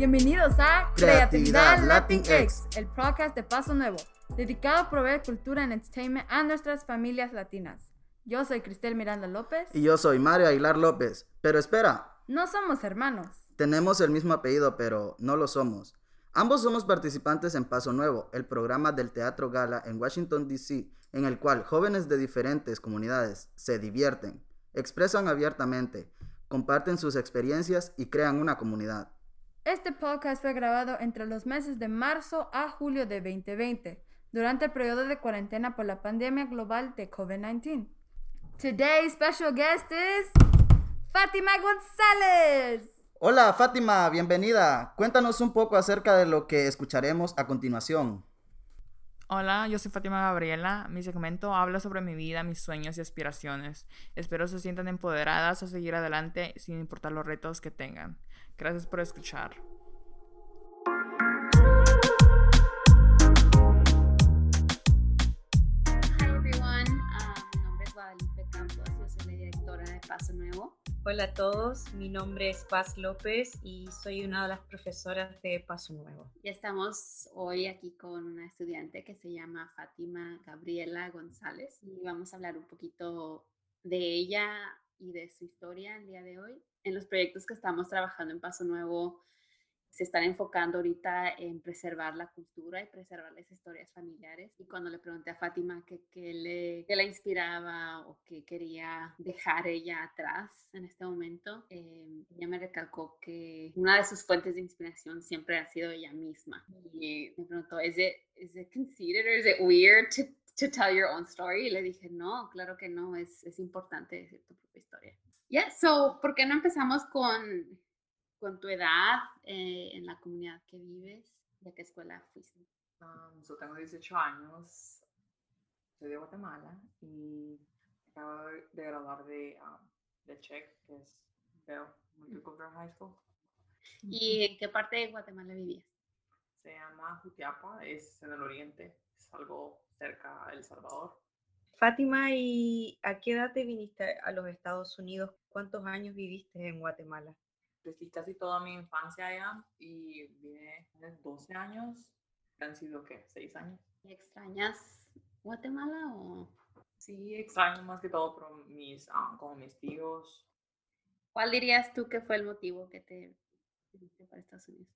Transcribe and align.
Bienvenidos 0.00 0.54
a 0.58 0.94
Creatividad 0.96 1.76
Creatividad 1.76 1.84
Latin 1.84 2.22
Latinx, 2.26 2.68
el 2.74 2.86
podcast 2.86 3.36
de 3.36 3.42
Paso 3.42 3.74
Nuevo, 3.74 3.98
dedicado 4.34 4.78
a 4.78 4.88
proveer 4.88 5.22
cultura 5.22 5.60
y 5.60 5.70
entertainment 5.70 6.26
a 6.30 6.42
nuestras 6.42 6.86
familias 6.86 7.34
latinas. 7.34 7.92
Yo 8.24 8.42
soy 8.46 8.62
Cristel 8.62 8.94
Miranda 8.94 9.26
López. 9.26 9.68
Y 9.74 9.82
yo 9.82 9.98
soy 9.98 10.18
Mario 10.18 10.46
Aguilar 10.46 10.78
López. 10.78 11.26
Pero 11.42 11.58
espera, 11.58 12.16
No 12.28 12.46
somos 12.46 12.82
hermanos. 12.82 13.26
tenemos 13.56 14.00
el 14.00 14.08
mismo 14.08 14.32
apellido, 14.32 14.78
pero 14.78 15.16
no 15.18 15.36
lo 15.36 15.46
somos. 15.46 15.94
Ambos 16.32 16.62
somos 16.62 16.86
participantes 16.86 17.54
en 17.54 17.66
Paso 17.66 17.92
Nuevo, 17.92 18.30
el 18.32 18.46
programa 18.46 18.92
del 18.92 19.10
Teatro 19.10 19.50
Gala 19.50 19.82
en 19.84 20.00
Washington, 20.00 20.48
D.C., 20.48 20.88
en 21.12 21.26
el 21.26 21.38
cual 21.38 21.62
jóvenes 21.62 22.08
de 22.08 22.16
diferentes 22.16 22.80
comunidades 22.80 23.50
se 23.54 23.78
divierten, 23.78 24.42
expresan 24.72 25.28
abiertamente, 25.28 26.10
comparten 26.48 26.96
sus 26.96 27.16
experiencias 27.16 27.92
y 27.98 28.06
crean 28.06 28.40
una 28.40 28.56
comunidad. 28.56 29.10
Este 29.64 29.92
podcast 29.92 30.40
fue 30.40 30.54
grabado 30.54 30.96
entre 31.00 31.26
los 31.26 31.44
meses 31.44 31.78
de 31.78 31.88
marzo 31.88 32.48
a 32.54 32.70
julio 32.70 33.04
de 33.04 33.20
2020, 33.20 34.02
durante 34.32 34.64
el 34.64 34.70
periodo 34.70 35.06
de 35.06 35.18
cuarentena 35.18 35.76
por 35.76 35.84
la 35.84 36.00
pandemia 36.00 36.46
global 36.46 36.94
de 36.96 37.10
COVID-19. 37.10 37.86
Today's 38.56 39.12
special 39.12 39.54
guest 39.54 39.84
is 39.92 40.30
Fátima 41.12 41.52
González. 41.60 43.04
Hola 43.18 43.52
Fátima, 43.52 44.08
bienvenida. 44.08 44.94
Cuéntanos 44.96 45.42
un 45.42 45.52
poco 45.52 45.76
acerca 45.76 46.16
de 46.16 46.24
lo 46.24 46.46
que 46.46 46.66
escucharemos 46.66 47.34
a 47.36 47.46
continuación. 47.46 48.24
Hola, 49.32 49.68
yo 49.68 49.78
soy 49.78 49.92
Fátima 49.92 50.22
Gabriela. 50.22 50.88
Mi 50.90 51.02
segmento 51.02 51.54
habla 51.54 51.78
sobre 51.78 52.00
mi 52.00 52.14
vida, 52.14 52.42
mis 52.42 52.60
sueños 52.60 52.98
y 52.98 53.00
aspiraciones. 53.00 53.86
Espero 54.16 54.48
se 54.48 54.58
sientan 54.58 54.88
empoderadas 54.88 55.62
a 55.62 55.68
seguir 55.68 55.94
adelante 55.94 56.52
sin 56.56 56.80
importar 56.80 57.12
los 57.12 57.24
retos 57.24 57.60
que 57.60 57.70
tengan. 57.70 58.18
Gracias 58.60 58.86
por 58.86 59.00
escuchar. 59.00 59.56
Hi 65.86 66.24
everyone, 66.26 66.84
Ah, 67.14 67.34
mi 67.54 67.62
nombre 67.62 67.84
es 67.86 67.94
Guadalupe 67.94 68.46
Campos, 68.52 68.76
yo 68.98 69.08
soy 69.08 69.26
la 69.26 69.32
directora 69.32 69.84
de 69.84 70.00
Paso 70.06 70.32
Nuevo. 70.34 70.78
Hola 71.06 71.24
a 71.24 71.32
todos, 71.32 71.90
mi 71.94 72.10
nombre 72.10 72.50
es 72.50 72.66
Paz 72.68 72.98
López 72.98 73.58
y 73.62 73.88
soy 74.02 74.26
una 74.26 74.42
de 74.42 74.48
las 74.50 74.60
profesoras 74.60 75.40
de 75.40 75.60
Paso 75.60 75.94
Nuevo. 75.94 76.30
Ya 76.44 76.50
estamos 76.50 77.30
hoy 77.32 77.64
aquí 77.66 77.92
con 77.92 78.26
una 78.26 78.44
estudiante 78.44 79.02
que 79.04 79.14
se 79.14 79.32
llama 79.32 79.72
Fátima 79.74 80.38
Gabriela 80.44 81.08
González 81.08 81.78
y 81.82 82.04
vamos 82.04 82.34
a 82.34 82.36
hablar 82.36 82.58
un 82.58 82.64
poquito 82.64 83.46
de 83.84 83.96
ella 83.96 84.46
y 85.00 85.12
de 85.12 85.28
su 85.30 85.44
historia 85.44 85.96
el 85.96 86.06
día 86.06 86.22
de 86.22 86.38
hoy. 86.38 86.62
En 86.84 86.94
los 86.94 87.06
proyectos 87.06 87.46
que 87.46 87.54
estamos 87.54 87.88
trabajando 87.88 88.32
en 88.32 88.40
Paso 88.40 88.64
Nuevo 88.64 89.24
se 89.90 90.04
están 90.04 90.22
enfocando 90.22 90.78
ahorita 90.78 91.34
en 91.38 91.60
preservar 91.60 92.16
la 92.16 92.28
cultura 92.28 92.82
y 92.82 92.86
preservar 92.86 93.32
las 93.32 93.50
historias 93.50 93.92
familiares. 93.92 94.52
Y 94.58 94.64
cuando 94.64 94.88
le 94.88 94.98
pregunté 94.98 95.30
a 95.30 95.34
Fátima 95.34 95.84
qué 95.86 96.00
qué 96.10 96.32
le, 96.32 96.84
qué 96.86 96.96
la 96.96 97.02
inspiraba 97.02 98.06
o 98.06 98.18
qué 98.24 98.44
quería 98.44 99.14
dejar 99.18 99.66
ella 99.66 100.04
atrás 100.04 100.50
en 100.72 100.84
este 100.84 101.04
momento, 101.04 101.66
eh, 101.70 102.24
ella 102.36 102.46
me 102.46 102.58
recalcó 102.58 103.18
que 103.20 103.72
una 103.74 103.96
de 103.96 104.04
sus 104.04 104.24
fuentes 104.24 104.54
de 104.54 104.60
inspiración 104.60 105.22
siempre 105.22 105.58
ha 105.58 105.66
sido 105.66 105.90
ella 105.90 106.12
misma. 106.12 106.64
Y 106.94 107.32
me 107.36 107.44
preguntó, 107.44 107.80
¿is 107.80 107.98
it, 107.98 108.14
is 108.36 108.54
it 108.54 108.72
conceited 108.72 109.26
or 109.26 109.32
is 109.32 109.46
it 109.46 109.56
weird 109.60 110.10
to, 110.14 110.22
to 110.60 110.68
tell 110.68 110.94
your 110.94 111.08
own 111.08 111.26
story? 111.26 111.66
Y 111.66 111.70
le 111.70 111.82
dije, 111.82 112.08
no, 112.10 112.48
claro 112.50 112.76
que 112.76 112.88
no, 112.88 113.16
es, 113.16 113.42
es 113.44 113.58
importante 113.58 114.16
decir 114.16 114.44
tu 114.46 114.54
propia 114.54 114.80
historia. 114.80 115.16
Yeah, 115.48 115.70
so, 115.70 116.18
¿por 116.20 116.34
qué 116.34 116.46
no 116.46 116.54
empezamos 116.54 117.04
con, 117.06 117.80
con 118.38 118.60
tu 118.60 118.68
edad 118.68 119.18
eh, 119.44 119.90
en 119.94 120.06
la 120.06 120.18
comunidad 120.20 120.62
que 120.66 120.78
vives 120.78 121.34
y 121.60 121.68
a 121.68 121.74
qué 121.74 121.82
escuela 121.82 122.22
fuiste? 122.32 122.60
Um, 123.00 123.42
so 123.42 123.56
tengo 123.56 123.74
18 123.74 124.16
años, 124.16 125.02
soy 125.98 126.10
de 126.10 126.16
Guatemala 126.18 126.78
y 127.00 127.58
acabo 128.10 128.44
de 128.72 128.84
graduar 128.84 129.24
de, 129.24 129.58
um, 129.62 129.88
de 130.26 130.38
CHEC, 130.40 130.84
que 130.86 130.96
es 130.96 131.16
Bell 131.66 131.86
Multicultural 132.16 132.72
High 132.74 132.92
School. 132.92 133.14
¿Y 134.02 134.44
en 134.44 134.58
qué 134.58 134.68
parte 134.68 134.96
de 134.96 135.10
Guatemala 135.10 135.54
vivías? 135.54 135.84
Se 136.62 136.74
llama 136.74 137.18
Jutiapa, 137.22 137.84
es 137.84 138.22
en 138.22 138.32
el 138.32 138.42
oriente, 138.42 138.94
es 139.30 139.34
algo 139.34 139.80
cerca 139.98 140.46
a 140.46 140.52
El 140.52 140.64
Salvador. 140.64 141.16
Fátima, 141.76 142.30
¿y 142.34 142.98
a 143.02 143.20
qué 143.20 143.32
edad 143.32 143.52
te 143.52 143.64
viniste 143.64 144.18
a 144.20 144.32
los 144.32 144.46
Estados 144.46 144.98
Unidos? 144.98 145.30
¿Cuántos 145.48 145.84
años 145.86 146.14
viviste 146.14 146.66
en 146.68 146.78
Guatemala? 146.78 147.34
Crecí 147.82 148.10
casi 148.10 148.34
toda 148.34 148.60
mi 148.60 148.74
infancia 148.74 149.26
allá 149.26 149.64
y 149.78 150.26
vine 150.42 150.86
hace 150.96 151.16
12 151.22 151.54
años, 151.54 152.06
han 152.60 152.76
sido, 152.76 153.02
¿qué? 153.04 153.24
6 153.28 153.56
años. 153.56 153.80
¿Y 154.04 154.12
¿Extrañas 154.12 155.00
Guatemala 155.42 156.12
o 156.14 156.48
Sí, 156.98 157.34
extraño 157.34 157.82
más 157.82 158.02
que 158.02 158.10
todo 158.10 158.34
por 158.34 158.66
mis, 158.66 159.08
ah, 159.10 159.34
como 159.40 159.54
mis 159.56 159.74
tíos, 159.78 160.46
cuál 161.32 161.50
dirías 161.50 161.94
tú 161.94 162.06
que 162.10 162.20
fue 162.20 162.36
el 162.36 162.44
motivo 162.44 162.90
que 162.90 163.00
te 163.00 163.34
viniste 163.92 164.26
para 164.26 164.42
Estados 164.42 164.68
Unidos? 164.68 164.88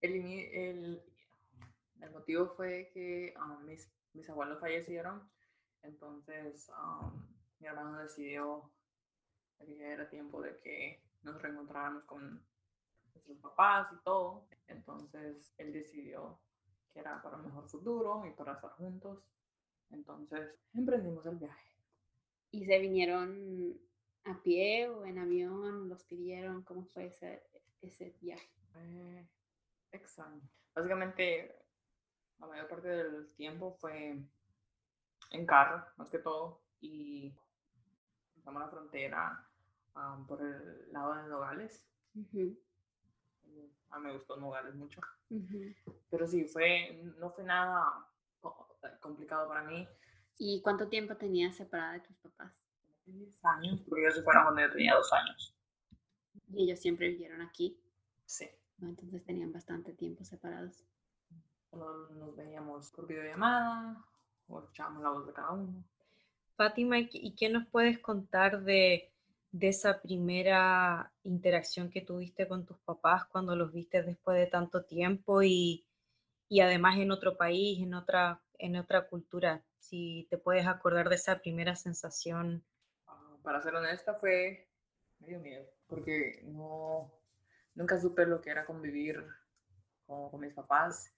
El, 0.00 0.16
ini- 0.16 0.48
el, 0.52 1.02
el 2.02 2.10
motivo 2.10 2.48
fue 2.56 2.90
que 2.92 3.34
ah, 3.36 3.58
mis, 3.64 3.90
mis 4.12 4.28
abuelos 4.28 4.60
fallecieron, 4.60 5.22
entonces 5.82 6.70
am, 6.76 7.26
mi 7.58 7.66
hermano 7.66 7.98
decidió 7.98 8.70
que 9.58 9.76
ya 9.76 9.86
era 9.86 10.10
tiempo 10.10 10.42
de 10.42 10.58
que 10.60 11.02
nos 11.22 11.40
reencontráramos 11.40 12.04
con 12.04 12.44
nuestros 13.14 13.38
papás 13.38 13.88
y 13.92 14.02
todo, 14.04 14.46
entonces 14.66 15.54
él 15.58 15.72
decidió 15.72 16.40
que 16.92 17.00
era 17.00 17.22
para 17.22 17.36
un 17.36 17.44
mejor 17.44 17.68
futuro 17.68 18.26
y 18.26 18.30
para 18.32 18.54
estar 18.54 18.70
juntos, 18.72 19.24
entonces 19.90 20.50
emprendimos 20.74 21.24
el 21.26 21.36
viaje. 21.36 21.72
¿Y 22.50 22.66
se 22.66 22.78
vinieron 22.78 23.78
a 24.24 24.42
pie 24.42 24.88
o 24.88 25.06
en 25.06 25.18
avión? 25.18 25.88
¿Los 25.88 26.04
pidieron? 26.04 26.62
¿Cómo 26.64 26.84
fue 26.84 27.06
ese, 27.06 27.42
ese 27.80 28.14
viaje? 28.20 28.50
Extraño. 29.90 30.42
Básicamente, 30.74 31.61
la 32.42 32.48
mayor 32.48 32.68
parte 32.68 32.88
del 32.88 33.32
tiempo 33.34 33.72
fue 33.80 34.20
en 35.30 35.46
carro, 35.46 35.84
más 35.96 36.10
que 36.10 36.18
todo, 36.18 36.60
y 36.80 37.32
cruzamos 38.34 38.62
la 38.62 38.68
frontera 38.68 39.48
por 40.26 40.42
el 40.42 40.92
lado 40.92 41.14
de 41.14 41.28
Nogales. 41.28 41.86
A 43.90 43.98
mí 43.98 44.04
me 44.06 44.12
gustó 44.12 44.36
Nogales 44.36 44.74
mucho. 44.74 45.00
Pero 46.10 46.26
sí, 46.26 46.44
fue, 46.44 47.00
no 47.18 47.30
fue 47.30 47.44
nada 47.44 48.06
co- 48.40 48.76
complicado 49.00 49.48
para 49.48 49.62
mí. 49.62 49.86
¿Y 50.38 50.60
cuánto 50.62 50.88
tiempo 50.88 51.16
tenías 51.16 51.54
separada 51.56 51.92
de 51.92 52.00
tus 52.00 52.16
papás? 52.16 52.60
10 53.06 53.44
años, 53.44 53.80
porque 53.88 54.02
ellos 54.02 54.14
se 54.16 54.22
fueron 54.22 54.44
cuando 54.44 54.62
yo 54.62 54.70
tenía 54.72 54.94
dos 54.94 55.12
años. 55.12 55.54
Y 56.48 56.64
ellos 56.64 56.80
siempre 56.80 57.08
vivieron 57.08 57.40
aquí, 57.40 57.78
Sí. 58.26 58.48
entonces 58.80 59.24
tenían 59.24 59.52
bastante 59.52 59.92
tiempo 59.92 60.24
separados. 60.24 60.84
Solo 61.72 62.06
nos 62.10 62.36
veíamos 62.36 62.90
por 62.90 63.06
videollamada, 63.06 63.96
o 64.46 64.58
escuchábamos 64.60 65.02
la 65.02 65.08
voz 65.08 65.26
de 65.26 65.32
cada 65.32 65.52
uno. 65.52 65.82
Fátima, 66.54 66.98
¿y 66.98 67.08
qué- 67.08 67.18
¿y 67.18 67.34
qué 67.34 67.48
nos 67.48 67.66
puedes 67.68 67.98
contar 67.98 68.62
de, 68.62 69.10
de 69.52 69.68
esa 69.68 70.02
primera 70.02 71.10
interacción 71.22 71.88
que 71.88 72.02
tuviste 72.02 72.46
con 72.46 72.66
tus 72.66 72.76
papás 72.80 73.24
cuando 73.24 73.56
los 73.56 73.72
viste 73.72 74.02
después 74.02 74.36
de 74.36 74.48
tanto 74.48 74.84
tiempo 74.84 75.42
y, 75.42 75.86
y 76.50 76.60
además 76.60 76.98
en 76.98 77.10
otro 77.10 77.38
país, 77.38 77.80
en 77.82 77.94
otra, 77.94 78.42
en 78.58 78.76
otra 78.76 79.06
cultura? 79.08 79.62
Si 79.78 80.26
te 80.28 80.36
puedes 80.36 80.66
acordar 80.66 81.08
de 81.08 81.14
esa 81.14 81.38
primera 81.38 81.74
sensación. 81.74 82.62
Ah, 83.06 83.34
para 83.42 83.62
ser 83.62 83.74
honesta, 83.74 84.16
fue 84.16 84.68
medio 85.20 85.40
miedo, 85.40 85.64
porque 85.86 86.42
no, 86.44 87.10
nunca 87.74 87.98
supe 87.98 88.26
lo 88.26 88.42
que 88.42 88.50
era 88.50 88.66
convivir 88.66 89.24
con, 90.06 90.28
con 90.28 90.38
mis 90.40 90.52
papás. 90.52 91.10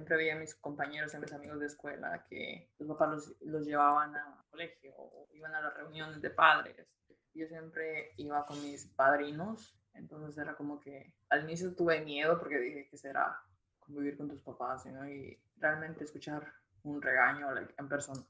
Siempre 0.00 0.16
veía 0.16 0.34
a 0.34 0.38
mis 0.38 0.54
compañeros 0.54 1.12
y 1.12 1.16
a 1.18 1.20
mis 1.20 1.32
amigos 1.34 1.60
de 1.60 1.66
escuela 1.66 2.24
que 2.26 2.70
los 2.78 2.88
papás 2.88 3.10
los, 3.10 3.36
los 3.42 3.66
llevaban 3.66 4.16
al 4.16 4.46
colegio 4.50 4.94
o 4.96 5.28
iban 5.34 5.54
a 5.54 5.60
las 5.60 5.74
reuniones 5.74 6.22
de 6.22 6.30
padres. 6.30 6.88
Yo 7.34 7.46
siempre 7.46 8.12
iba 8.16 8.46
con 8.46 8.62
mis 8.62 8.86
padrinos, 8.86 9.78
entonces 9.92 10.38
era 10.38 10.54
como 10.54 10.80
que 10.80 11.12
al 11.28 11.44
inicio 11.44 11.74
tuve 11.74 12.00
miedo 12.00 12.38
porque 12.38 12.58
dije 12.58 12.88
que 12.88 12.96
será 12.96 13.42
convivir 13.78 14.16
con 14.16 14.30
tus 14.30 14.40
papás 14.40 14.86
¿no? 14.86 15.06
y 15.06 15.38
realmente 15.58 16.04
escuchar 16.04 16.50
un 16.82 17.02
regaño 17.02 17.52
like, 17.52 17.74
en 17.76 17.86
persona. 17.90 18.22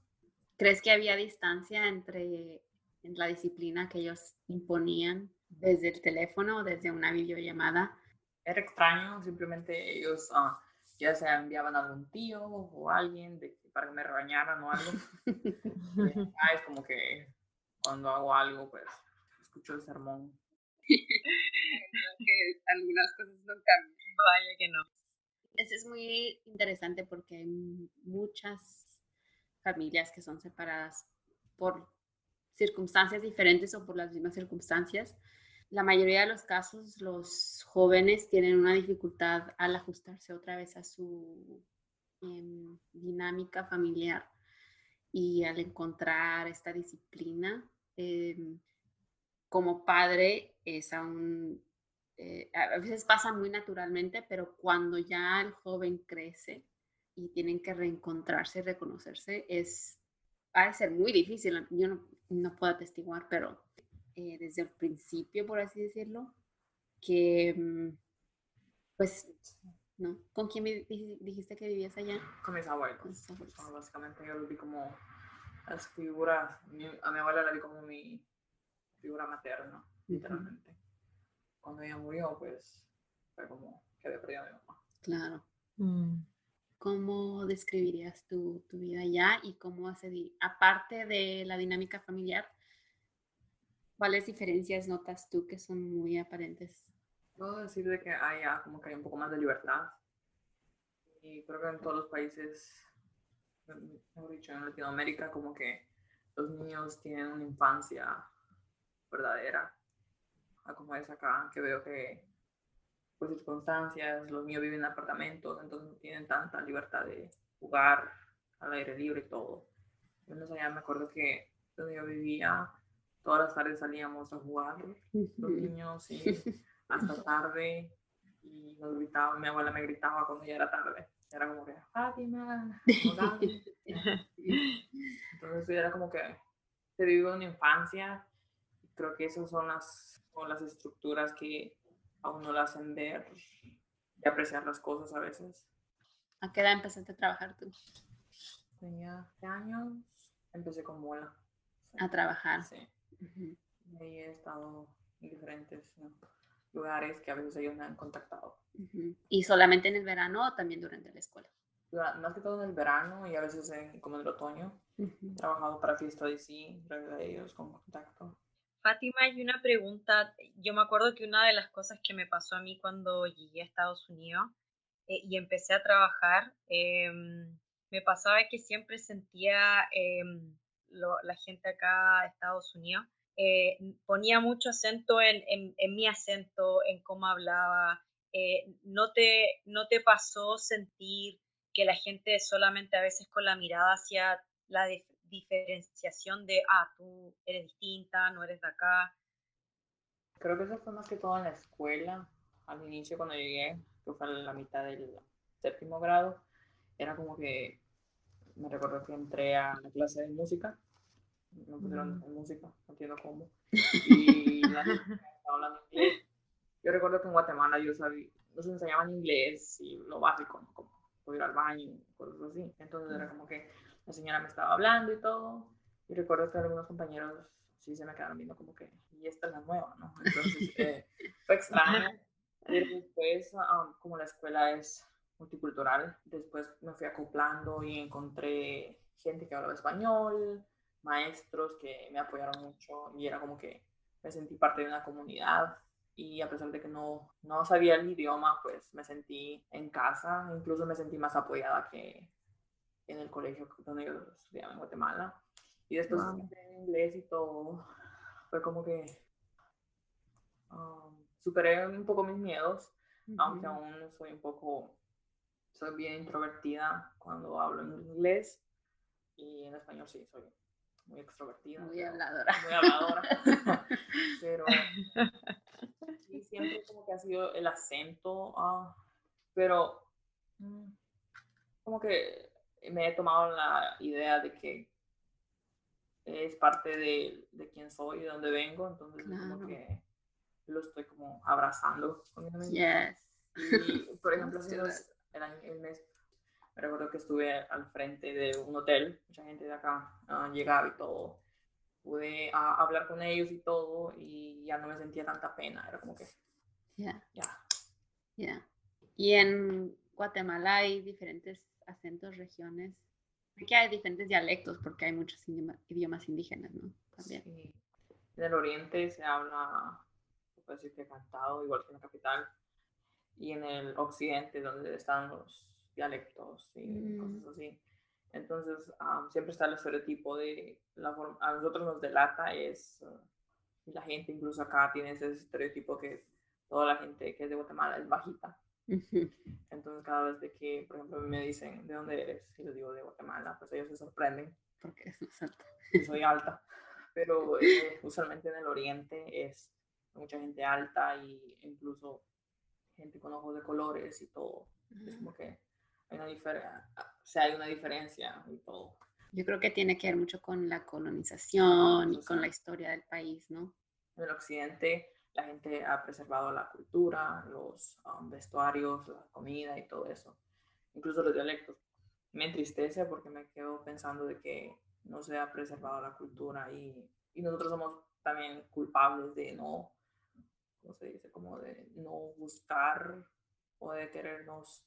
¿Crees 0.57 0.83
que 0.83 0.91
había 0.91 1.15
distancia 1.15 1.87
entre 1.87 2.65
en 3.05 3.17
la 3.17 3.29
disciplina 3.29 3.89
que 3.89 4.01
ellos 4.01 4.35
imponían 4.49 5.31
desde 5.49 5.91
el 5.91 6.01
teléfono 6.03 6.59
o 6.59 6.65
desde 6.65 6.91
una 6.91 7.13
videollamada? 7.13 7.97
era 8.45 8.61
extraño, 8.61 9.23
simplemente 9.23 9.99
ellos 9.99 10.29
ah, 10.35 10.61
ya 11.01 11.15
se 11.15 11.27
enviaban 11.27 11.75
a 11.75 11.81
algún 11.81 12.11
tío 12.11 12.43
o 12.45 12.91
alguien 12.91 13.41
de, 13.41 13.57
para 13.73 13.89
que 13.89 13.95
me 13.95 14.05
regañaran 14.05 14.63
o 14.63 14.71
algo. 14.71 14.93
Y 15.25 15.31
acá 16.21 16.53
es 16.55 16.61
como 16.67 16.83
que 16.83 17.27
cuando 17.83 18.11
hago 18.11 18.35
algo, 18.35 18.71
pues 18.71 18.85
escucho 19.41 19.75
el 19.75 19.83
sermón. 19.83 20.39
que 20.87 22.63
algunas 22.67 23.13
cosas 23.17 23.35
no 23.45 23.55
cambian. 23.65 24.17
Vaya 24.17 24.57
que 24.59 24.69
no. 24.69 24.83
Eso 25.55 25.75
es 25.75 25.87
muy 25.87 26.41
interesante 26.45 27.05
porque 27.07 27.37
hay 27.37 27.91
muchas 28.05 29.01
familias 29.63 30.13
que 30.13 30.23
son 30.23 30.41
separadas 30.41 31.07
por 31.57 31.89
circunstancias 32.57 33.23
diferentes 33.23 33.75
o 33.75 33.87
por 33.87 33.97
las 33.97 34.13
mismas 34.13 34.35
circunstancias. 34.35 35.17
La 35.71 35.85
mayoría 35.85 36.23
de 36.23 36.27
los 36.27 36.43
casos, 36.43 37.01
los 37.01 37.63
jóvenes 37.65 38.29
tienen 38.29 38.59
una 38.59 38.75
dificultad 38.75 39.55
al 39.57 39.77
ajustarse 39.77 40.35
otra 40.35 40.57
vez 40.57 40.77
a 40.77 40.83
su 40.83 41.63
em, 42.21 42.77
dinámica 42.93 43.65
familiar 43.65 44.29
y 45.13 45.45
al 45.45 45.61
encontrar 45.61 46.49
esta 46.49 46.73
disciplina. 46.73 47.65
Em, 47.97 48.59
como 49.49 49.85
padre 49.85 50.57
es 50.65 50.93
aún, 50.93 51.63
eh, 52.17 52.51
a 52.53 52.79
veces 52.79 53.05
pasa 53.05 53.33
muy 53.33 53.49
naturalmente, 53.49 54.25
pero 54.29 54.57
cuando 54.57 54.99
ya 54.99 55.41
el 55.41 55.53
joven 55.53 55.99
crece 55.99 56.65
y 57.15 57.29
tienen 57.29 57.61
que 57.63 57.75
reencontrarse 57.75 58.59
y 58.59 58.63
reconocerse, 58.63 59.47
es, 59.49 60.01
va 60.57 60.65
a 60.65 60.75
ser 60.75 60.91
muy 60.91 61.13
difícil. 61.13 61.65
Yo 61.71 61.87
no, 61.87 62.01
no 62.29 62.57
puedo 62.57 62.73
atestiguar, 62.73 63.29
pero 63.29 63.70
eh, 64.17 64.39
desde 64.39 64.63
el 64.63 64.71
principio, 64.71 65.47
por 65.47 65.61
así 65.61 65.83
decirlo, 65.83 66.33
que 67.01 67.55
mm, 67.57 67.89
pues, 68.97 69.33
¿no? 69.99 70.17
¿Con 70.33 70.49
quién 70.49 70.65
dijiste 70.65 71.57
que 71.57 71.69
vivías 71.69 71.97
allá? 71.97 72.21
Con 72.45 72.55
mis 72.55 72.67
abuelos. 72.67 73.27
básicamente 73.73 74.27
yo 74.27 74.35
lo 74.35 74.47
vi 74.47 74.57
como 74.57 74.95
las 75.69 75.89
figuras, 75.89 76.51
a 77.03 77.11
mi 77.11 77.19
abuela 77.19 77.43
la 77.43 77.53
vi 77.53 77.61
como 77.61 77.83
mi 77.83 78.23
figura 79.01 79.27
materna, 79.27 79.85
literalmente. 80.07 80.77
Cuando 81.61 81.83
ella 81.83 81.97
murió, 81.97 82.37
pues 82.39 82.87
fue 83.35 83.47
como 83.49 83.83
que 84.01 84.09
había 84.09 84.21
perdido 84.21 84.43
a 84.43 84.47
mi 84.47 84.53
mamá. 84.53 84.83
Claro. 85.03 85.45
Mm. 85.77 86.23
¿Cómo 86.79 87.45
describirías 87.47 88.27
tu, 88.27 88.61
tu, 88.69 88.79
vida 88.79 89.03
allá 89.03 89.39
y 89.43 89.55
cómo 89.55 89.89
hace, 89.89 90.33
aparte 90.41 91.05
de 91.05 91.45
la 91.45 91.59
dinámica 91.59 92.01
familiar, 92.01 92.51
cuáles 94.01 94.25
diferencias 94.25 94.89
notas 94.89 95.29
tú 95.29 95.47
que 95.47 95.59
son 95.59 95.95
muy 95.95 96.17
aparentes? 96.17 96.87
Puedo 97.37 97.59
decir 97.59 97.87
de 97.87 98.01
que 98.01 98.11
hay 98.11 98.41
como 98.65 98.81
que 98.81 98.89
hay 98.89 98.95
un 98.95 99.03
poco 99.03 99.19
más 99.19 99.31
de 99.31 99.37
libertad. 99.37 99.91
Y 101.23 101.43
creo 101.43 101.61
que 101.61 101.69
en 101.69 101.81
todos 101.81 101.97
los 101.97 102.07
países, 102.07 102.83
mejor 103.67 104.31
dicho, 104.31 104.53
en 104.53 104.65
Latinoamérica, 104.65 105.31
como 105.31 105.53
que 105.53 105.87
los 106.35 106.49
niños 106.49 106.99
tienen 107.03 107.27
una 107.27 107.45
infancia 107.45 108.25
verdadera, 109.11 109.71
como 110.75 110.95
es 110.95 111.11
acá, 111.11 111.51
que 111.53 111.61
veo 111.61 111.85
que 111.85 112.25
por 113.19 113.29
circunstancias 113.29 114.31
los 114.31 114.47
niños 114.47 114.63
viven 114.63 114.79
en 114.79 114.87
apartamentos, 114.87 115.63
entonces 115.63 115.91
no 115.91 115.97
tienen 115.97 116.27
tanta 116.27 116.63
libertad 116.63 117.05
de 117.05 117.31
jugar 117.59 118.11
al 118.61 118.73
aire 118.73 118.97
libre 118.97 119.21
y 119.21 119.29
todo. 119.29 119.67
Entonces 120.23 120.51
allá 120.53 120.71
me 120.71 120.79
acuerdo 120.79 121.11
que 121.11 121.53
donde 121.77 121.97
yo 121.97 122.07
vivía, 122.07 122.71
todas 123.23 123.41
las 123.41 123.55
tardes 123.55 123.79
salíamos 123.79 124.33
a 124.33 124.39
jugar 124.39 124.77
los 125.13 125.51
niños 125.51 126.11
y 126.11 126.23
hasta 126.89 127.23
tarde 127.25 127.97
y 128.43 128.77
nos 128.81 128.97
gritaba, 128.97 129.39
mi 129.39 129.49
abuela 129.49 129.71
me 129.71 129.83
gritaba 129.83 130.27
cuando 130.27 130.45
ya 130.45 130.57
era 130.57 130.71
tarde. 130.71 131.09
Era 131.33 131.47
como 131.47 131.65
que, 131.65 131.75
Fátima, 131.93 132.83
Entonces 135.33 135.69
era 135.69 135.93
como 135.93 136.11
que 136.11 136.37
se 136.97 137.05
vive 137.05 137.33
una 137.33 137.45
infancia 137.45 138.27
creo 139.01 139.17
que 139.17 139.25
esas 139.25 139.49
son 139.49 139.67
las, 139.67 140.23
las 140.47 140.61
estructuras 140.61 141.33
que 141.33 141.75
aún 142.23 142.43
no 142.43 142.53
la 142.53 142.65
hacen 142.65 142.95
ver 142.95 143.27
y 143.63 144.29
apreciar 144.29 144.67
las 144.67 144.79
cosas 144.79 145.15
a 145.15 145.21
veces. 145.21 145.67
¿A 146.41 146.53
qué 146.53 146.61
edad 146.61 146.73
empezaste 146.73 147.13
a 147.13 147.17
trabajar 147.17 147.57
tú? 147.57 147.73
Tenía 148.79 149.27
años, 149.41 149.95
empecé 150.53 150.83
con 150.85 151.01
mola. 151.01 151.35
A 151.99 152.11
trabajar. 152.11 152.63
Sí. 152.65 152.77
Y 153.19 153.57
ahí 153.97 154.19
he 154.19 154.31
estado 154.31 154.89
en 155.21 155.31
diferentes 155.31 155.83
lugares 156.73 157.21
que 157.21 157.31
a 157.31 157.35
veces 157.35 157.57
ellos 157.57 157.75
me 157.75 157.85
han 157.85 157.97
contactado. 157.97 158.59
¿Y 159.29 159.43
solamente 159.43 159.89
en 159.89 159.97
el 159.97 160.05
verano 160.05 160.47
o 160.47 160.55
también 160.55 160.81
durante 160.81 161.13
la 161.13 161.19
escuela? 161.19 161.49
Más 161.93 162.35
que 162.35 162.41
todo 162.41 162.63
en 162.63 162.71
el 162.71 162.75
verano 162.75 163.27
y 163.27 163.35
a 163.35 163.41
veces 163.41 163.69
en, 163.71 164.01
como 164.01 164.17
en 164.17 164.23
el 164.23 164.29
otoño. 164.29 164.81
He 164.97 165.35
trabajado 165.37 165.81
para 165.81 165.99
Fiesta 165.99 166.27
DC, 166.27 166.53
de 166.53 167.31
ellos 167.33 167.53
con 167.53 167.73
contacto. 167.73 168.37
Fátima, 168.83 169.21
hay 169.23 169.43
una 169.43 169.61
pregunta. 169.61 170.35
Yo 170.57 170.73
me 170.73 170.83
acuerdo 170.83 171.15
que 171.15 171.27
una 171.27 171.47
de 171.47 171.53
las 171.53 171.69
cosas 171.71 171.99
que 172.03 172.15
me 172.15 172.27
pasó 172.27 172.57
a 172.57 172.63
mí 172.63 172.79
cuando 172.81 173.27
llegué 173.27 173.63
a 173.63 173.65
Estados 173.65 174.09
Unidos 174.09 174.49
eh, 175.09 175.21
y 175.25 175.37
empecé 175.37 175.75
a 175.75 175.83
trabajar, 175.83 176.55
em, 176.69 177.59
me 177.91 178.03
pasaba 178.03 178.39
que 178.49 178.59
siempre 178.59 178.99
sentía 178.99 179.89
em, 180.91 181.01
la 181.23 181.35
gente 181.37 181.69
acá 181.69 182.21
de 182.23 182.29
Estados 182.29 182.75
Unidos, 182.75 183.05
eh, 183.37 183.79
ponía 184.07 184.41
mucho 184.41 184.71
acento 184.71 185.21
en, 185.21 185.43
en, 185.47 185.95
mi 185.95 186.07
acento, 186.07 186.81
en 186.87 187.03
cómo 187.03 187.27
hablaba. 187.27 188.03
Eh, 188.33 188.67
¿no, 188.83 189.13
te, 189.13 189.63
¿No 189.65 189.89
te 189.89 190.01
pasó 190.01 190.59
sentir 190.59 191.41
que 191.73 191.85
la 191.85 191.95
gente 191.95 192.39
solamente 192.39 192.97
a 192.97 193.03
veces 193.03 193.29
con 193.29 193.45
la 193.45 193.57
mirada 193.57 193.93
hacia 193.93 194.43
la, 194.69 194.87
diferenciación 195.31 196.45
de, 196.47 196.63
ah, 196.69 196.91
tú 196.97 197.35
eres 197.47 197.65
distinta, 197.65 198.31
no 198.33 198.43
eres 198.43 198.61
de 198.61 198.69
acá? 198.69 199.15
Creo 200.39 200.59
que 200.59 200.65
eso 200.65 200.79
fue 200.79 200.93
más 200.93 201.09
que 201.09 201.17
todo 201.17 201.39
en 201.39 201.45
la 201.45 201.51
escuela, 201.51 202.29
al 202.67 202.87
inicio 202.87 203.17
cuando 203.17 203.35
llegué, 203.35 203.79
que 204.05 204.13
fue 204.13 204.27
en 204.27 204.45
la 204.45 204.53
mitad 204.53 204.85
del 204.85 205.09
séptimo 205.63 206.01
grado, 206.01 206.43
era 206.99 207.15
como 207.17 207.37
que, 207.37 207.81
me 208.61 208.69
recuerdo 208.69 209.05
que 209.05 209.13
entré 209.13 209.57
a 209.57 209.75
la 209.83 209.91
clase 209.91 210.23
de 210.23 210.29
música, 210.29 210.79
me 211.53 211.77
pusieron 211.79 212.19
mm. 212.19 212.25
en 212.25 212.35
música, 212.35 212.67
no 212.67 212.93
entiendo 212.93 213.17
cómo, 213.23 213.51
y 213.73 214.61
la 214.69 214.85
gente 214.85 215.15
estaba 215.15 215.57
hablando 215.57 215.81
inglés. 215.91 216.27
Yo 216.83 216.93
recuerdo 216.93 217.21
que 217.21 217.27
en 217.27 217.33
Guatemala 217.33 217.79
yo 217.79 217.95
sabía, 217.95 218.27
nos 218.55 218.67
enseñaban 218.67 219.11
inglés 219.11 219.81
y 219.81 219.99
lo 220.07 220.21
básico, 220.21 220.61
como 220.75 221.35
ir 221.35 221.43
al 221.43 221.53
baño, 221.53 221.93
cosas 222.17 222.41
así. 222.51 222.75
Entonces 222.79 223.17
era 223.17 223.29
como 223.29 223.47
que 223.47 223.71
la 224.07 224.13
señora 224.13 224.41
me 224.41 224.49
estaba 224.49 224.75
hablando 224.75 225.13
y 225.13 225.21
todo. 225.21 225.67
Y 226.09 226.15
recuerdo 226.15 226.51
que 226.51 226.59
algunos 226.59 226.87
compañeros 226.87 227.35
sí 227.79 227.95
se 227.95 228.05
me 228.05 228.15
quedaron 228.15 228.37
viendo 228.37 228.57
como 228.57 228.75
que, 228.75 228.91
y 229.13 229.27
esta 229.27 229.47
es 229.47 229.53
la 229.53 229.61
nueva, 229.61 229.95
¿no? 229.99 230.15
Entonces 230.25 230.71
eh, 230.79 231.07
fue 231.47 231.55
extraño. 231.55 232.09
Y 232.67 232.81
después, 232.81 233.53
um, 233.55 233.93
como 234.01 234.17
la 234.17 234.25
escuela 234.25 234.73
es 234.73 235.07
multicultural, 235.41 236.17
después 236.25 236.67
me 236.83 236.95
fui 236.95 237.07
acoplando 237.07 237.83
y 237.83 237.99
encontré 237.99 239.01
gente 239.19 239.49
que 239.49 239.55
hablaba 239.55 239.75
español, 239.75 240.65
maestros 241.03 241.73
que 241.81 242.09
me 242.13 242.19
apoyaron 242.19 242.63
mucho 242.63 243.13
y 243.17 243.27
era 243.27 243.41
como 243.41 243.59
que 243.59 243.85
me 244.23 244.31
sentí 244.31 244.57
parte 244.57 244.83
de 244.83 244.89
una 244.89 245.03
comunidad. 245.03 245.77
Y 246.17 246.43
a 246.43 246.51
pesar 246.51 246.71
de 246.71 246.81
que 246.81 246.89
no, 246.89 247.33
no 247.43 247.65
sabía 247.65 247.95
el 247.95 248.11
idioma, 248.11 248.59
pues 248.63 248.93
me 248.93 249.03
sentí 249.03 249.65
en 249.71 249.89
casa, 249.89 250.53
incluso 250.55 250.85
me 250.85 250.95
sentí 250.95 251.17
más 251.17 251.35
apoyada 251.35 251.89
que, 251.91 252.29
en 253.07 253.21
el 253.21 253.31
colegio 253.31 253.69
donde 253.79 254.07
yo 254.07 254.13
estudiaba 254.37 254.73
en 254.73 254.79
Guatemala. 254.79 255.35
Y 255.89 255.97
después 255.97 256.23
en 256.23 256.75
inglés 256.83 257.17
y 257.17 257.23
todo, 257.23 257.85
fue 258.51 258.63
como 258.63 258.85
que 258.85 259.05
um, 260.71 261.25
superé 261.43 261.87
un 261.87 262.05
poco 262.05 262.23
mis 262.23 262.39
miedos, 262.39 262.93
aunque 263.39 263.67
aún 263.67 263.95
soy 264.17 264.33
un 264.33 264.41
poco, 264.41 264.95
soy 265.81 265.97
bien 265.97 266.15
introvertida 266.15 267.11
cuando 267.19 267.59
hablo 267.59 267.81
en 267.83 268.07
inglés 268.11 268.63
y 269.37 269.65
en 269.65 269.75
español 269.75 270.07
sí, 270.07 270.25
soy 270.31 270.43
muy 271.07 271.21
extrovertida. 271.21 271.81
Muy 271.81 272.03
habladora. 272.03 272.55
Muy 272.63 272.73
habladora. 272.73 273.23
pero 274.43 274.67
sí, 276.27 276.43
siempre 276.43 276.85
como 276.87 277.07
que 277.07 277.13
ha 277.15 277.19
sido 277.19 277.55
el 277.55 277.67
acento, 277.67 278.53
ah, 278.59 278.95
pero 279.55 280.03
mm, 280.59 280.85
como 281.83 281.99
que 281.99 282.53
me 282.91 283.09
he 283.09 283.13
tomado 283.13 283.57
la 283.57 283.97
idea 284.01 284.39
de 284.41 284.53
que 284.53 284.87
es 286.27 286.57
parte 286.57 286.97
de, 286.97 287.49
de 287.53 287.71
quién 287.71 287.91
soy, 287.91 288.21
de 288.21 288.29
dónde 288.29 288.51
vengo, 288.51 288.87
entonces 288.87 289.25
como 289.27 289.67
que 289.67 289.99
lo 290.67 290.81
estoy 290.81 291.05
como 291.05 291.41
abrazando 291.45 292.23
Yes. 292.71 293.27
Y, 293.57 294.17
por 294.19 294.35
ejemplo, 294.35 294.61
el, 295.33 295.43
año, 295.43 295.59
el 295.63 295.81
mes, 295.81 296.03
me 296.75 296.83
recuerdo 296.83 297.11
que 297.11 297.19
estuve 297.19 297.53
al 297.53 297.87
frente 297.91 298.33
de 298.33 298.57
un 298.59 298.77
hotel, 298.77 299.21
mucha 299.29 299.45
gente 299.45 299.65
de 299.65 299.73
acá 299.73 300.13
uh, 300.29 300.53
llegaba 300.53 300.89
y 300.89 300.97
todo, 300.97 301.39
pude 302.03 302.51
uh, 302.53 302.57
hablar 302.57 303.07
con 303.07 303.23
ellos 303.23 303.51
y 303.51 303.59
todo, 303.59 304.13
y 304.17 304.65
ya 304.65 304.79
no 304.79 304.89
me 304.89 304.99
sentía 304.99 305.25
tanta 305.25 305.55
pena, 305.55 305.85
era 305.89 305.99
como 305.99 306.15
que, 306.15 306.27
ya. 306.97 307.23
Ya. 307.33 307.65
Yeah. 308.37 308.67
Y 309.17 309.35
en 309.35 309.97
Guatemala 310.15 310.77
hay 310.77 311.03
diferentes 311.03 311.61
acentos, 311.87 312.37
regiones. 312.37 312.95
Aquí 313.61 313.75
hay 313.75 313.89
diferentes 313.89 314.29
dialectos 314.29 314.79
porque 314.83 315.07
hay 315.07 315.13
muchos 315.13 315.43
idiomas 315.89 316.29
indígenas, 316.29 316.73
¿no? 316.73 316.91
También. 317.17 317.43
En 318.37 318.45
el 318.45 318.55
oriente 318.55 319.11
se 319.11 319.23
habla 319.23 320.01
puede 320.71 320.83
decir 320.83 320.95
que 320.95 321.09
cantado, 321.09 321.65
igual 321.65 321.83
que 321.83 321.89
en 321.89 321.95
la 321.95 322.01
capital, 322.01 322.49
y 323.41 323.53
en 323.53 323.65
el 323.65 323.99
occidente, 323.99 324.61
donde 324.61 324.95
están 324.95 325.31
los 325.31 325.67
dialectos 325.97 326.71
y 326.75 326.87
Mm. 326.87 327.19
cosas 327.19 327.55
así. 327.55 327.81
Entonces, 328.33 328.93
ah, 329.01 329.27
siempre 329.33 329.53
está 329.53 329.65
el 329.65 329.73
estereotipo 329.75 330.37
de 330.37 330.79
la 330.97 331.13
forma, 331.15 331.37
a 331.41 331.55
nosotros 331.55 331.85
nos 331.85 332.01
delata 332.01 332.55
es, 332.55 333.03
y 333.87 333.93
la 333.93 334.03
gente 334.03 334.31
incluso 334.33 334.63
acá 334.63 334.91
tiene 334.93 335.13
ese 335.13 335.33
estereotipo 335.33 335.99
que 335.99 336.25
toda 336.69 336.87
la 336.87 336.97
gente 336.97 337.35
que 337.35 337.45
es 337.45 337.51
de 337.51 337.57
Guatemala 337.57 337.97
es 337.97 338.09
bajita. 338.09 338.57
Entonces, 339.71 340.05
cada 340.05 340.31
vez 340.31 340.41
de 340.41 340.53
que, 340.53 340.85
por 340.87 340.97
ejemplo, 340.99 341.21
me 341.21 341.41
dicen, 341.47 341.87
¿de 341.87 341.95
dónde 341.95 342.23
eres? 342.23 342.43
Y 342.59 342.63
les 342.63 342.75
digo, 342.75 342.93
de 342.93 343.03
Guatemala, 343.03 343.57
pues 343.59 343.73
ellos 343.73 343.89
se 343.89 343.97
sorprenden 343.97 344.55
Porque 344.81 345.15
es 345.21 345.41
que 345.93 346.05
soy 346.05 346.23
alta. 346.23 346.63
Pero 347.15 347.61
eh, 347.61 347.99
usualmente 348.03 348.49
en 348.49 348.57
el 348.57 348.67
oriente 348.67 349.47
es 349.47 349.73
mucha 350.15 350.39
gente 350.39 350.65
alta 350.65 351.17
y 351.17 351.57
incluso 351.63 352.23
gente 353.01 353.19
con 353.21 353.33
ojos 353.33 353.57
de 353.57 353.63
colores 353.63 354.21
y 354.23 354.29
todo. 354.29 354.67
Es 355.07 355.17
como 355.17 355.35
que 355.35 355.61
hay 356.11 356.19
una, 356.19 356.91
o 356.99 357.27
sea, 357.27 357.45
hay 357.45 357.55
una 357.55 357.67
diferencia 357.67 358.43
y 358.49 358.59
todo. 358.59 358.97
Yo 359.33 359.45
creo 359.45 359.61
que 359.61 359.71
tiene 359.71 359.97
que 359.97 360.09
ver 360.09 360.17
mucho 360.17 360.41
con 360.41 360.69
la 360.69 360.85
colonización 360.85 362.15
y 362.15 362.25
con 362.25 362.41
la 362.41 362.49
historia 362.49 362.91
del 362.91 363.03
país, 363.05 363.51
¿no? 363.51 363.75
En 364.17 364.25
el 364.25 364.31
occidente 364.31 365.13
la 365.35 365.45
gente 365.45 365.85
ha 365.85 366.03
preservado 366.03 366.51
la 366.51 366.69
cultura, 366.71 367.45
los 367.49 367.99
um, 368.05 368.29
vestuarios, 368.29 369.07
la 369.07 369.25
comida 369.31 369.79
y 369.79 369.87
todo 369.87 370.11
eso. 370.11 370.37
Incluso 370.95 371.23
los 371.23 371.35
dialectos. 371.35 371.77
Me 372.33 372.47
entristece 372.47 373.05
porque 373.05 373.31
me 373.31 373.49
quedo 373.49 373.83
pensando 373.85 374.25
de 374.25 374.41
que 374.41 374.77
no 375.05 375.23
se 375.23 375.39
ha 375.39 375.53
preservado 375.53 376.01
la 376.01 376.15
cultura 376.15 376.71
y, 376.73 377.09
y 377.35 377.43
nosotros 377.43 377.71
somos 377.71 378.05
también 378.23 378.63
culpables 378.71 379.35
de 379.35 379.53
no, 379.53 379.93
¿cómo 380.83 380.95
se 380.95 381.07
dice? 381.07 381.31
Como 381.31 381.59
de 381.59 381.89
no 381.97 382.33
buscar 382.37 383.25
o 383.79 383.93
de 383.93 384.11
querernos 384.11 384.85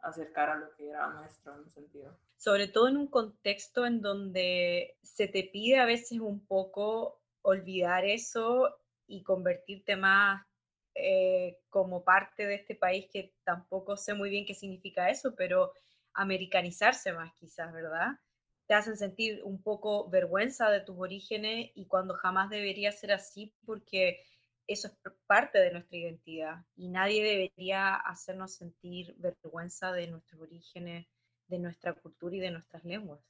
acercar 0.00 0.50
a 0.50 0.56
lo 0.56 0.74
que 0.74 0.88
era 0.88 1.08
nuestro 1.08 1.54
en 1.54 1.60
un 1.60 1.70
sentido. 1.70 2.16
sobre 2.36 2.68
todo 2.68 2.88
en 2.88 2.98
un 2.98 3.06
contexto 3.06 3.86
en 3.86 4.02
donde 4.02 4.96
se 5.02 5.26
te 5.26 5.44
pide 5.44 5.78
a 5.78 5.86
veces 5.86 6.20
un 6.20 6.46
poco 6.46 7.22
olvidar 7.42 8.04
eso 8.04 8.76
y 9.06 9.22
convertirte 9.22 9.96
más 9.96 10.44
eh, 10.94 11.58
como 11.70 12.04
parte 12.04 12.46
de 12.46 12.56
este 12.56 12.74
país, 12.74 13.08
que 13.12 13.34
tampoco 13.44 13.96
sé 13.96 14.14
muy 14.14 14.30
bien 14.30 14.44
qué 14.46 14.54
significa 14.54 15.10
eso, 15.10 15.34
pero 15.34 15.72
americanizarse 16.14 17.12
más 17.12 17.32
quizás, 17.34 17.72
¿verdad? 17.72 18.18
Te 18.66 18.74
hacen 18.74 18.96
sentir 18.96 19.42
un 19.44 19.62
poco 19.62 20.08
vergüenza 20.08 20.70
de 20.70 20.80
tus 20.80 20.96
orígenes 20.98 21.70
y 21.74 21.86
cuando 21.86 22.14
jamás 22.14 22.50
debería 22.50 22.92
ser 22.92 23.12
así 23.12 23.54
porque 23.64 24.20
eso 24.66 24.88
es 24.88 25.12
parte 25.26 25.58
de 25.58 25.72
nuestra 25.72 25.96
identidad 25.96 26.64
y 26.76 26.88
nadie 26.88 27.22
debería 27.22 27.94
hacernos 27.94 28.54
sentir 28.54 29.14
vergüenza 29.18 29.92
de 29.92 30.08
nuestros 30.08 30.40
orígenes 30.40 31.06
de 31.48 31.58
nuestra 31.58 31.92
cultura 31.94 32.36
y 32.36 32.40
de 32.40 32.50
nuestras 32.50 32.84
lenguas. 32.84 33.20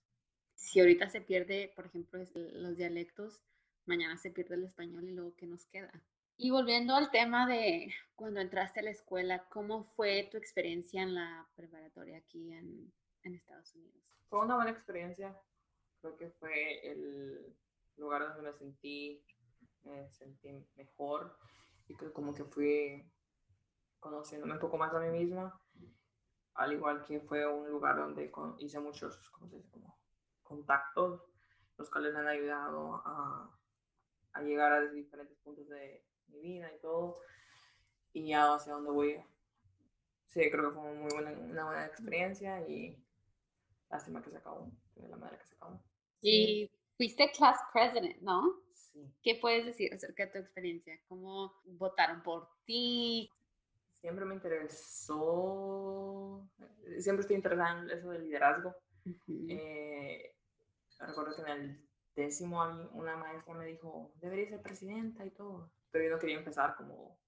Si 0.55 0.81
ahorita 0.81 1.09
se 1.09 1.21
pierde, 1.21 1.73
por 1.76 1.87
ejemplo, 1.87 2.19
los 2.35 2.76
dialectos, 2.76 3.43
mañana 3.85 4.16
se 4.16 4.31
pierde 4.31 4.55
el 4.55 4.64
español 4.64 5.05
y 5.05 5.12
luego, 5.12 5.35
¿qué 5.37 5.47
nos 5.47 5.66
queda? 5.66 5.93
Y 6.38 6.50
volviendo 6.50 6.95
al 6.95 7.11
tema 7.11 7.47
de 7.47 7.93
cuando 8.14 8.40
entraste 8.40 8.81
a 8.81 8.83
la 8.83 8.90
escuela, 8.90 9.47
¿cómo 9.49 9.85
fue 9.97 10.28
tu 10.31 10.37
experiencia 10.37 11.02
en 11.02 11.14
la 11.14 11.47
preparatoria 11.55 12.19
aquí 12.19 12.52
en, 12.52 12.93
en 13.23 13.35
Estados 13.35 13.75
Unidos? 13.75 14.02
Fue 14.28 14.40
una 14.40 14.57
buena 14.57 14.71
experiencia. 14.71 15.38
Creo 16.00 16.16
que 16.16 16.31
fue 16.31 16.90
el 16.90 17.57
lugar 17.97 18.23
donde 18.23 18.50
me 18.50 18.52
sentí, 18.59 19.23
me 19.85 20.11
sentí 20.11 20.66
mejor 20.76 21.37
y 21.88 21.97
que 21.97 22.12
como 22.12 22.35
que 22.35 22.45
fui 22.45 23.11
conociéndome 24.00 24.54
un 24.54 24.61
poco 24.61 24.76
más 24.76 24.92
a 24.95 25.00
mí 25.00 25.11
misma. 25.11 25.61
Al 26.54 26.73
igual 26.73 27.04
que 27.04 27.21
fue 27.21 27.47
un 27.47 27.68
lugar 27.71 27.97
donde 27.97 28.33
hice 28.59 28.80
muchos, 28.80 29.28
¿cómo 29.30 29.49
se 29.49 29.56
dice? 29.56 29.71
Como 29.71 29.99
contactos, 30.42 31.23
los 31.76 31.90
cuales 31.90 32.14
me 32.14 32.21
han 32.21 32.28
ayudado 32.28 33.02
a, 33.04 33.50
a 34.33 34.42
llegar 34.42 34.73
a 34.73 34.80
diferentes 34.88 35.37
puntos 35.38 35.68
de 35.68 36.04
mi 36.28 36.40
vida 36.40 36.73
y 36.73 36.80
todo. 36.80 37.21
Y 38.12 38.28
ya 38.28 38.54
hacia 38.54 38.73
dónde 38.73 38.90
voy. 38.90 39.23
Sí, 40.25 40.50
creo 40.50 40.71
que 40.71 40.80
fue 40.80 40.95
muy 40.95 41.12
buena, 41.12 41.30
una 41.33 41.64
buena 41.64 41.87
experiencia 41.87 42.66
y 42.66 43.02
lástima 43.90 44.23
que 44.23 44.30
se 44.30 44.38
acabó, 44.38 44.71
de 44.95 45.09
la 45.09 45.16
manera 45.16 45.38
que 45.38 45.47
se 45.47 45.54
acabó. 45.54 45.83
Y 46.21 46.71
fuiste 46.97 47.30
class 47.33 47.59
president, 47.73 48.21
¿no? 48.23 48.65
Sí. 48.97 49.12
¿Qué 49.23 49.38
puedes 49.41 49.65
decir 49.67 49.93
acerca 49.93 50.25
de 50.25 50.33
tu 50.33 50.38
experiencia? 50.38 50.99
¿Cómo 51.07 51.61
votaron 51.65 52.23
por 52.23 52.49
ti? 52.65 53.31
Siempre 53.93 54.25
me 54.25 54.35
interesó, 54.35 56.49
eh, 56.87 57.03
siempre 57.03 57.21
estoy 57.23 57.37
interesada 57.37 57.81
en 57.81 57.91
eso 57.91 58.11
del 58.11 58.25
liderazgo. 58.25 58.75
Ujú. 59.05 59.47
Eh, 59.50 60.35
recuerdo 61.00 61.37
que 61.37 61.43
en 61.43 61.49
el 61.49 61.88
décimo 62.15 62.62
a 62.62 62.73
mí 62.73 62.88
una 62.93 63.17
maestra 63.17 63.55
me 63.55 63.67
dijo, 63.67 64.15
debería 64.17 64.49
ser 64.49 64.62
presidenta 64.62 65.26
y 65.26 65.31
todo. 65.33 65.71
Pero 65.91 66.05
yo 66.05 66.11
no 66.12 66.19
quería 66.19 66.38
empezar 66.38 66.75
como, 66.76 67.19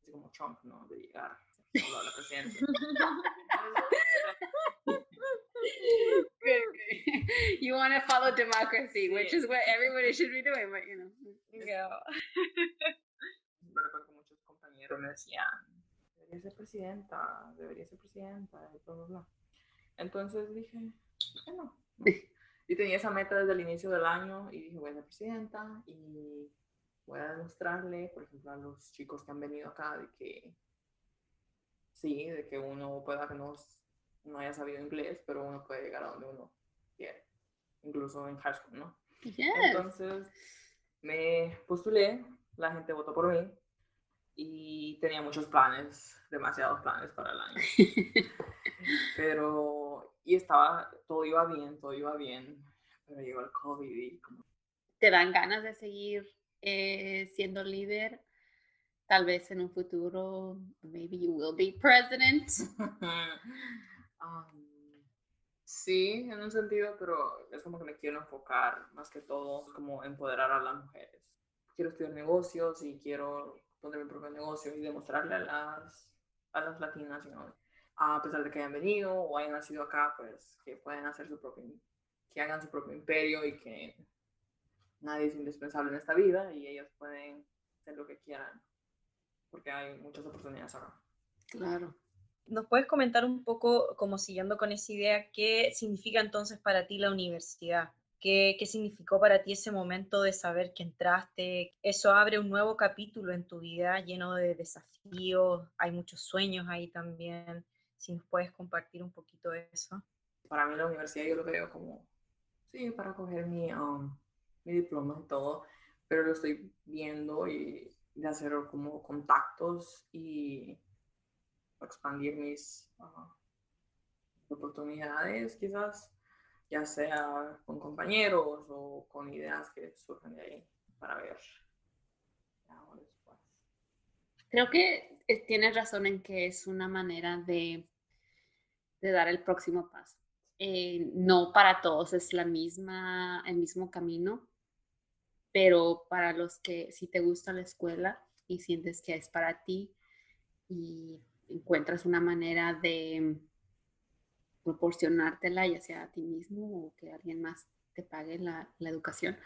así 0.00 0.10
como 0.10 0.30
Trump, 0.30 0.58
¿no? 0.62 0.86
De 0.86 0.96
llegar 0.96 1.32
a 1.32 2.04
la 2.04 2.12
presidencia. 2.14 2.66
Good, 6.44 6.44
good. 6.44 7.30
you 7.60 7.74
want 7.74 7.92
to 7.94 8.00
follow 8.08 8.34
democracy, 8.34 9.10
which 9.10 9.34
is 9.34 9.46
what 9.48 9.60
everybody 9.66 10.12
should 10.12 10.30
be 10.30 10.42
doing, 10.42 10.68
but 10.70 10.82
you 10.88 10.98
know. 10.98 11.10
Siempre 11.50 11.74
recuerdo 13.82 14.06
que 14.06 14.12
muchos 14.12 14.38
compañeros 14.44 15.00
me 15.00 15.08
decían, 15.08 15.46
debería 16.16 16.40
ser 16.42 16.54
presidenta, 16.56 17.52
debería 17.56 17.86
ser 17.86 17.98
presidenta, 17.98 18.58
y 18.74 18.78
bla, 18.84 18.94
bla, 18.94 19.04
bla. 19.06 19.26
Entonces 19.98 20.54
dije, 20.54 20.78
¿por 21.34 21.44
qué 21.44 21.52
no? 21.52 21.64
¿No? 21.98 22.04
Y 22.68 22.76
tenía 22.76 22.96
esa 22.96 23.10
meta 23.10 23.36
desde 23.38 23.52
el 23.52 23.60
inicio 23.60 23.90
del 23.90 24.04
año 24.04 24.50
y 24.52 24.62
dije, 24.62 24.78
voy 24.78 24.90
a 24.90 24.94
ser 24.94 25.04
presidenta 25.04 25.82
y 25.86 26.50
voy 27.06 27.20
a 27.20 27.32
demostrarle, 27.32 28.10
por 28.14 28.24
ejemplo, 28.24 28.50
a 28.52 28.56
los 28.56 28.92
chicos 28.92 29.24
que 29.24 29.30
han 29.30 29.40
venido 29.40 29.68
acá 29.68 29.96
de 29.96 30.08
que 30.18 30.52
sí, 31.92 32.28
de 32.30 32.48
que 32.48 32.58
uno 32.58 33.02
pueda 33.04 33.28
que 33.28 33.34
no, 33.34 33.54
s- 33.54 33.76
no 34.28 34.38
haya 34.38 34.52
sabido 34.52 34.80
inglés, 34.80 35.22
pero 35.26 35.46
uno 35.46 35.64
puede 35.64 35.82
llegar 35.82 36.04
a 36.04 36.10
donde 36.12 36.26
uno 36.26 36.52
quiere, 36.96 37.24
incluso 37.82 38.28
en 38.28 38.36
high 38.38 38.54
school, 38.54 38.78
¿no? 38.78 38.96
Yes. 39.22 39.48
Entonces 39.64 40.28
me 41.02 41.58
postulé, 41.66 42.24
la 42.56 42.72
gente 42.72 42.92
votó 42.92 43.12
por 43.14 43.32
mí 43.32 43.50
y 44.34 44.98
tenía 45.00 45.22
muchos 45.22 45.46
planes, 45.46 46.16
demasiados 46.30 46.80
planes 46.80 47.10
para 47.12 47.32
el 47.32 47.40
año. 47.40 47.60
Pero, 49.16 50.14
y 50.24 50.36
estaba, 50.36 50.90
todo 51.06 51.24
iba 51.24 51.44
bien, 51.46 51.80
todo 51.80 51.92
iba 51.92 52.16
bien, 52.16 52.64
pero 53.06 53.20
llegó 53.20 53.40
el 53.40 53.50
COVID 53.50 53.90
y 53.90 54.20
como, 54.20 54.44
¿Te 54.98 55.10
dan 55.10 55.32
ganas 55.32 55.62
de 55.62 55.74
seguir 55.74 56.28
eh, 56.60 57.30
siendo 57.34 57.64
líder? 57.64 58.20
Tal 59.06 59.24
vez 59.24 59.50
en 59.50 59.60
un 59.60 59.70
futuro, 59.70 60.58
maybe 60.82 61.18
you 61.18 61.32
will 61.32 61.56
be 61.56 61.76
president. 61.80 62.48
um, 64.22 65.02
sí, 65.64 66.28
en 66.30 66.40
un 66.40 66.50
sentido, 66.50 66.96
pero 66.98 67.48
es 67.50 67.62
como 67.62 67.78
que 67.78 67.84
me 67.84 67.96
quiero 67.96 68.20
enfocar 68.20 68.92
más 68.94 69.10
que 69.10 69.20
todo, 69.20 69.72
como 69.74 70.04
empoderar 70.04 70.50
a 70.50 70.62
las 70.62 70.84
mujeres. 70.84 71.22
Quiero 71.74 71.90
estudiar 71.90 72.12
negocios 72.12 72.82
y 72.82 72.98
quiero 72.98 73.56
poner 73.80 74.02
mi 74.02 74.10
propio 74.10 74.30
negocio 74.30 74.74
y 74.74 74.80
demostrarle 74.80 75.34
a 75.34 75.38
las, 75.40 76.10
a 76.52 76.60
las 76.60 76.80
latinas, 76.80 77.22
a 77.96 78.22
pesar 78.22 78.44
de 78.44 78.50
que 78.50 78.58
hayan 78.58 78.72
venido 78.72 79.12
o 79.14 79.38
hayan 79.38 79.52
nacido 79.52 79.82
acá, 79.82 80.14
pues 80.16 80.58
que 80.64 80.76
pueden 80.76 81.06
hacer 81.06 81.28
su 81.28 81.40
propio, 81.40 81.64
que 82.32 82.40
hagan 82.40 82.60
su 82.60 82.68
propio 82.68 82.94
imperio 82.94 83.44
y 83.44 83.58
que 83.58 83.96
nadie 85.00 85.26
es 85.26 85.36
indispensable 85.36 85.90
en 85.90 85.96
esta 85.98 86.14
vida 86.14 86.52
y 86.52 86.66
ellas 86.66 86.88
pueden 86.98 87.46
hacer 87.80 87.96
lo 87.96 88.06
que 88.06 88.18
quieran, 88.18 88.60
porque 89.50 89.70
hay 89.70 89.98
muchas 90.00 90.26
oportunidades 90.26 90.74
acá. 90.74 91.00
Claro. 91.50 91.94
¿Nos 92.48 92.66
puedes 92.66 92.86
comentar 92.86 93.24
un 93.24 93.44
poco, 93.44 93.94
como 93.96 94.18
siguiendo 94.18 94.56
con 94.56 94.72
esa 94.72 94.92
idea, 94.92 95.30
qué 95.32 95.70
significa 95.74 96.20
entonces 96.20 96.58
para 96.58 96.86
ti 96.86 96.98
la 96.98 97.10
universidad? 97.10 97.90
¿Qué, 98.20 98.58
significó 98.66 99.20
para 99.20 99.42
ti 99.44 99.52
ese 99.52 99.70
momento 99.70 100.22
de 100.22 100.32
saber 100.32 100.72
que 100.74 100.82
entraste? 100.82 101.74
Eso 101.82 102.10
abre 102.10 102.38
un 102.38 102.48
nuevo 102.48 102.76
capítulo 102.76 103.32
en 103.32 103.44
tu 103.44 103.60
vida 103.60 104.00
lleno 104.00 104.34
de 104.34 104.54
desafíos, 104.54 105.68
hay 105.78 105.92
muchos 105.92 106.20
sueños 106.20 106.66
ahí 106.68 106.88
también. 106.88 107.64
Si 107.96 108.12
nos 108.12 108.24
puedes 108.24 108.50
compartir 108.50 109.02
un 109.02 109.12
poquito 109.12 109.52
eso. 109.52 110.02
para 110.48 110.66
mí 110.66 110.74
la 110.74 110.86
universidad 110.86 111.26
yo 111.26 111.36
lo 111.36 111.44
veo 111.44 111.70
como, 111.70 112.04
sí, 112.72 112.90
para 112.90 113.14
coger 113.14 113.46
mi, 113.46 113.72
um, 113.72 114.16
mi 114.64 114.72
diploma 114.72 115.20
y 115.22 115.28
todo, 115.28 115.64
pero 116.08 116.24
lo 116.24 116.32
estoy 116.32 116.72
viendo 116.86 117.46
y 117.46 117.92
de 118.14 118.28
hacer 118.28 118.52
como 118.70 119.02
contactos 119.02 120.06
y 120.12 120.76
expandir 121.86 122.36
mis 122.36 122.90
ah, 122.98 123.34
oportunidades 124.48 125.56
quizás, 125.56 126.10
ya 126.70 126.84
sea 126.84 127.58
con 127.64 127.78
compañeros 127.78 128.66
o 128.68 129.06
con 129.08 129.32
ideas 129.32 129.70
que 129.70 129.94
surgen 129.96 130.36
de 130.36 130.42
ahí 130.42 130.68
para 130.98 131.16
ver. 131.16 131.38
Creo 134.50 134.70
que 134.70 135.18
eh, 135.28 135.44
tienes 135.46 135.74
razón 135.74 136.06
en 136.06 136.22
que 136.22 136.46
es 136.46 136.66
una 136.66 136.88
manera 136.88 137.36
de, 137.36 137.86
de 139.00 139.10
dar 139.10 139.28
el 139.28 139.42
próximo 139.42 139.90
paso. 139.90 140.16
Eh, 140.58 141.10
no 141.14 141.52
para 141.52 141.80
todos 141.82 142.14
es 142.14 142.32
la 142.32 142.44
misma, 142.44 143.44
el 143.46 143.56
mismo 143.56 143.90
camino, 143.90 144.48
pero 145.52 146.06
para 146.08 146.32
los 146.32 146.58
que 146.58 146.90
si 146.92 147.06
te 147.06 147.20
gusta 147.20 147.52
la 147.52 147.60
escuela 147.60 148.20
y 148.48 148.58
sientes 148.58 149.02
que 149.02 149.14
es 149.14 149.28
para 149.28 149.62
ti 149.64 149.92
y 150.68 151.20
encuentras 151.48 152.04
una 152.04 152.20
manera 152.20 152.74
de 152.74 153.36
proporcionártela, 154.62 155.66
ya 155.66 155.80
sea 155.80 156.02
a 156.02 156.12
ti 156.12 156.20
mismo 156.20 156.86
o 156.86 156.94
que 156.96 157.12
alguien 157.12 157.40
más 157.40 157.66
te 157.94 158.02
pague 158.02 158.38
la, 158.38 158.68
educación, 158.80 159.36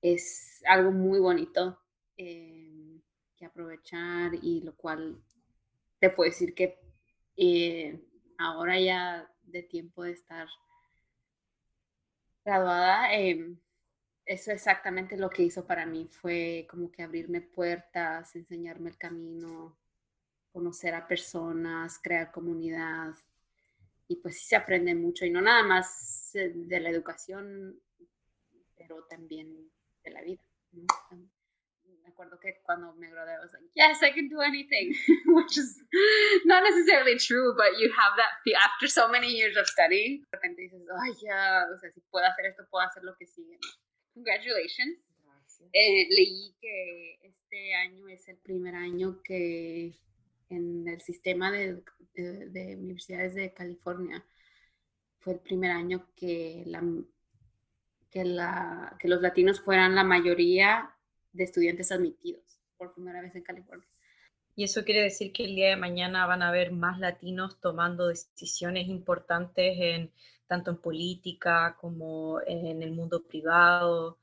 es 0.00 0.62
algo 0.66 0.90
muy 0.90 1.20
bonito 1.20 1.78
eh, 2.16 3.00
que 3.36 3.44
aprovechar 3.44 4.32
y 4.42 4.60
lo 4.62 4.74
cual 4.76 5.22
te 5.98 6.10
puedo 6.10 6.30
decir 6.30 6.54
que 6.54 6.78
eh, 7.36 8.00
ahora 8.38 8.80
ya 8.80 9.30
de 9.42 9.62
tiempo 9.62 10.04
de 10.04 10.12
estar 10.12 10.48
graduada, 12.44 13.14
em, 13.14 13.58
eso 14.26 14.50
es 14.50 14.56
exactamente 14.56 15.16
lo 15.16 15.30
que 15.30 15.42
hizo 15.42 15.66
para 15.66 15.86
mí, 15.86 16.08
fue 16.10 16.66
como 16.70 16.90
que 16.90 17.02
abrirme 17.02 17.40
puertas, 17.40 18.34
enseñarme 18.36 18.90
el 18.90 18.98
camino, 18.98 19.76
conocer 20.54 20.94
a 20.94 21.06
personas, 21.06 21.98
crear 21.98 22.32
comunidad. 22.32 23.14
Y 24.08 24.16
pues 24.16 24.38
sí 24.38 24.46
se 24.46 24.56
aprende 24.56 24.94
mucho, 24.94 25.26
y 25.26 25.30
no 25.30 25.42
nada 25.42 25.62
más 25.64 26.34
eh, 26.34 26.52
de 26.54 26.80
la 26.80 26.88
educación, 26.88 27.78
pero 28.76 29.04
también 29.04 29.70
de 30.02 30.10
la 30.10 30.22
vida 30.22 30.42
acuerdo 32.14 32.38
que 32.38 32.60
cuando 32.62 32.94
me 32.94 33.10
gradué, 33.10 33.34
I 33.34 33.38
was 33.40 33.52
like, 33.52 33.66
yes, 33.74 34.02
I 34.02 34.12
can 34.12 34.28
do 34.28 34.40
anything, 34.40 34.94
which 35.34 35.58
is 35.58 35.82
not 36.44 36.62
necessarily 36.62 37.18
true, 37.18 37.54
but 37.56 37.78
you 37.78 37.90
have 37.90 38.14
that 38.16 38.38
feel 38.44 38.56
after 38.56 38.86
so 38.86 39.08
many 39.08 39.28
years 39.28 39.56
of 39.56 39.66
studying. 39.66 40.22
De 40.22 40.38
repente 40.38 40.62
dices, 40.62 40.86
ay, 41.02 41.12
ya, 41.20 41.66
o 41.74 41.78
sea, 41.78 41.90
si 41.90 42.00
puedo 42.10 42.24
hacer 42.26 42.46
esto, 42.46 42.64
puedo 42.70 42.86
hacer 42.86 43.02
lo 43.02 43.14
que 43.16 43.26
sigue. 43.26 43.58
Congratulations. 44.14 44.98
Eh, 45.72 46.06
leí 46.08 46.54
que 46.60 47.18
este 47.22 47.74
año 47.74 48.06
es 48.08 48.28
el 48.28 48.36
primer 48.36 48.76
año 48.76 49.20
que 49.24 49.98
en 50.48 50.88
el 50.88 51.00
sistema 51.00 51.50
de, 51.50 51.82
de, 52.14 52.48
de 52.48 52.76
universidades 52.76 53.34
de 53.34 53.52
California 53.52 54.24
fue 55.18 55.34
el 55.34 55.40
primer 55.40 55.70
año 55.70 56.06
que 56.14 56.64
la 56.66 56.82
que, 58.14 58.24
la, 58.24 58.96
que 59.00 59.08
los 59.08 59.20
latinos 59.20 59.60
fueran 59.60 59.96
la 59.96 60.04
mayoría 60.04 60.94
de 61.32 61.42
estudiantes 61.42 61.90
admitidos 61.90 62.60
por 62.78 62.94
primera 62.94 63.20
vez 63.20 63.34
en 63.34 63.42
California. 63.42 63.88
Y 64.54 64.62
eso 64.62 64.84
quiere 64.84 65.02
decir 65.02 65.32
que 65.32 65.44
el 65.44 65.56
día 65.56 65.70
de 65.70 65.76
mañana 65.76 66.24
van 66.24 66.40
a 66.40 66.50
haber 66.50 66.70
más 66.70 67.00
latinos 67.00 67.60
tomando 67.60 68.06
decisiones 68.06 68.86
importantes 68.86 69.76
en 69.80 70.12
tanto 70.46 70.70
en 70.70 70.76
política 70.76 71.76
como 71.80 72.40
en 72.46 72.84
el 72.84 72.92
mundo 72.92 73.24
privado, 73.26 74.18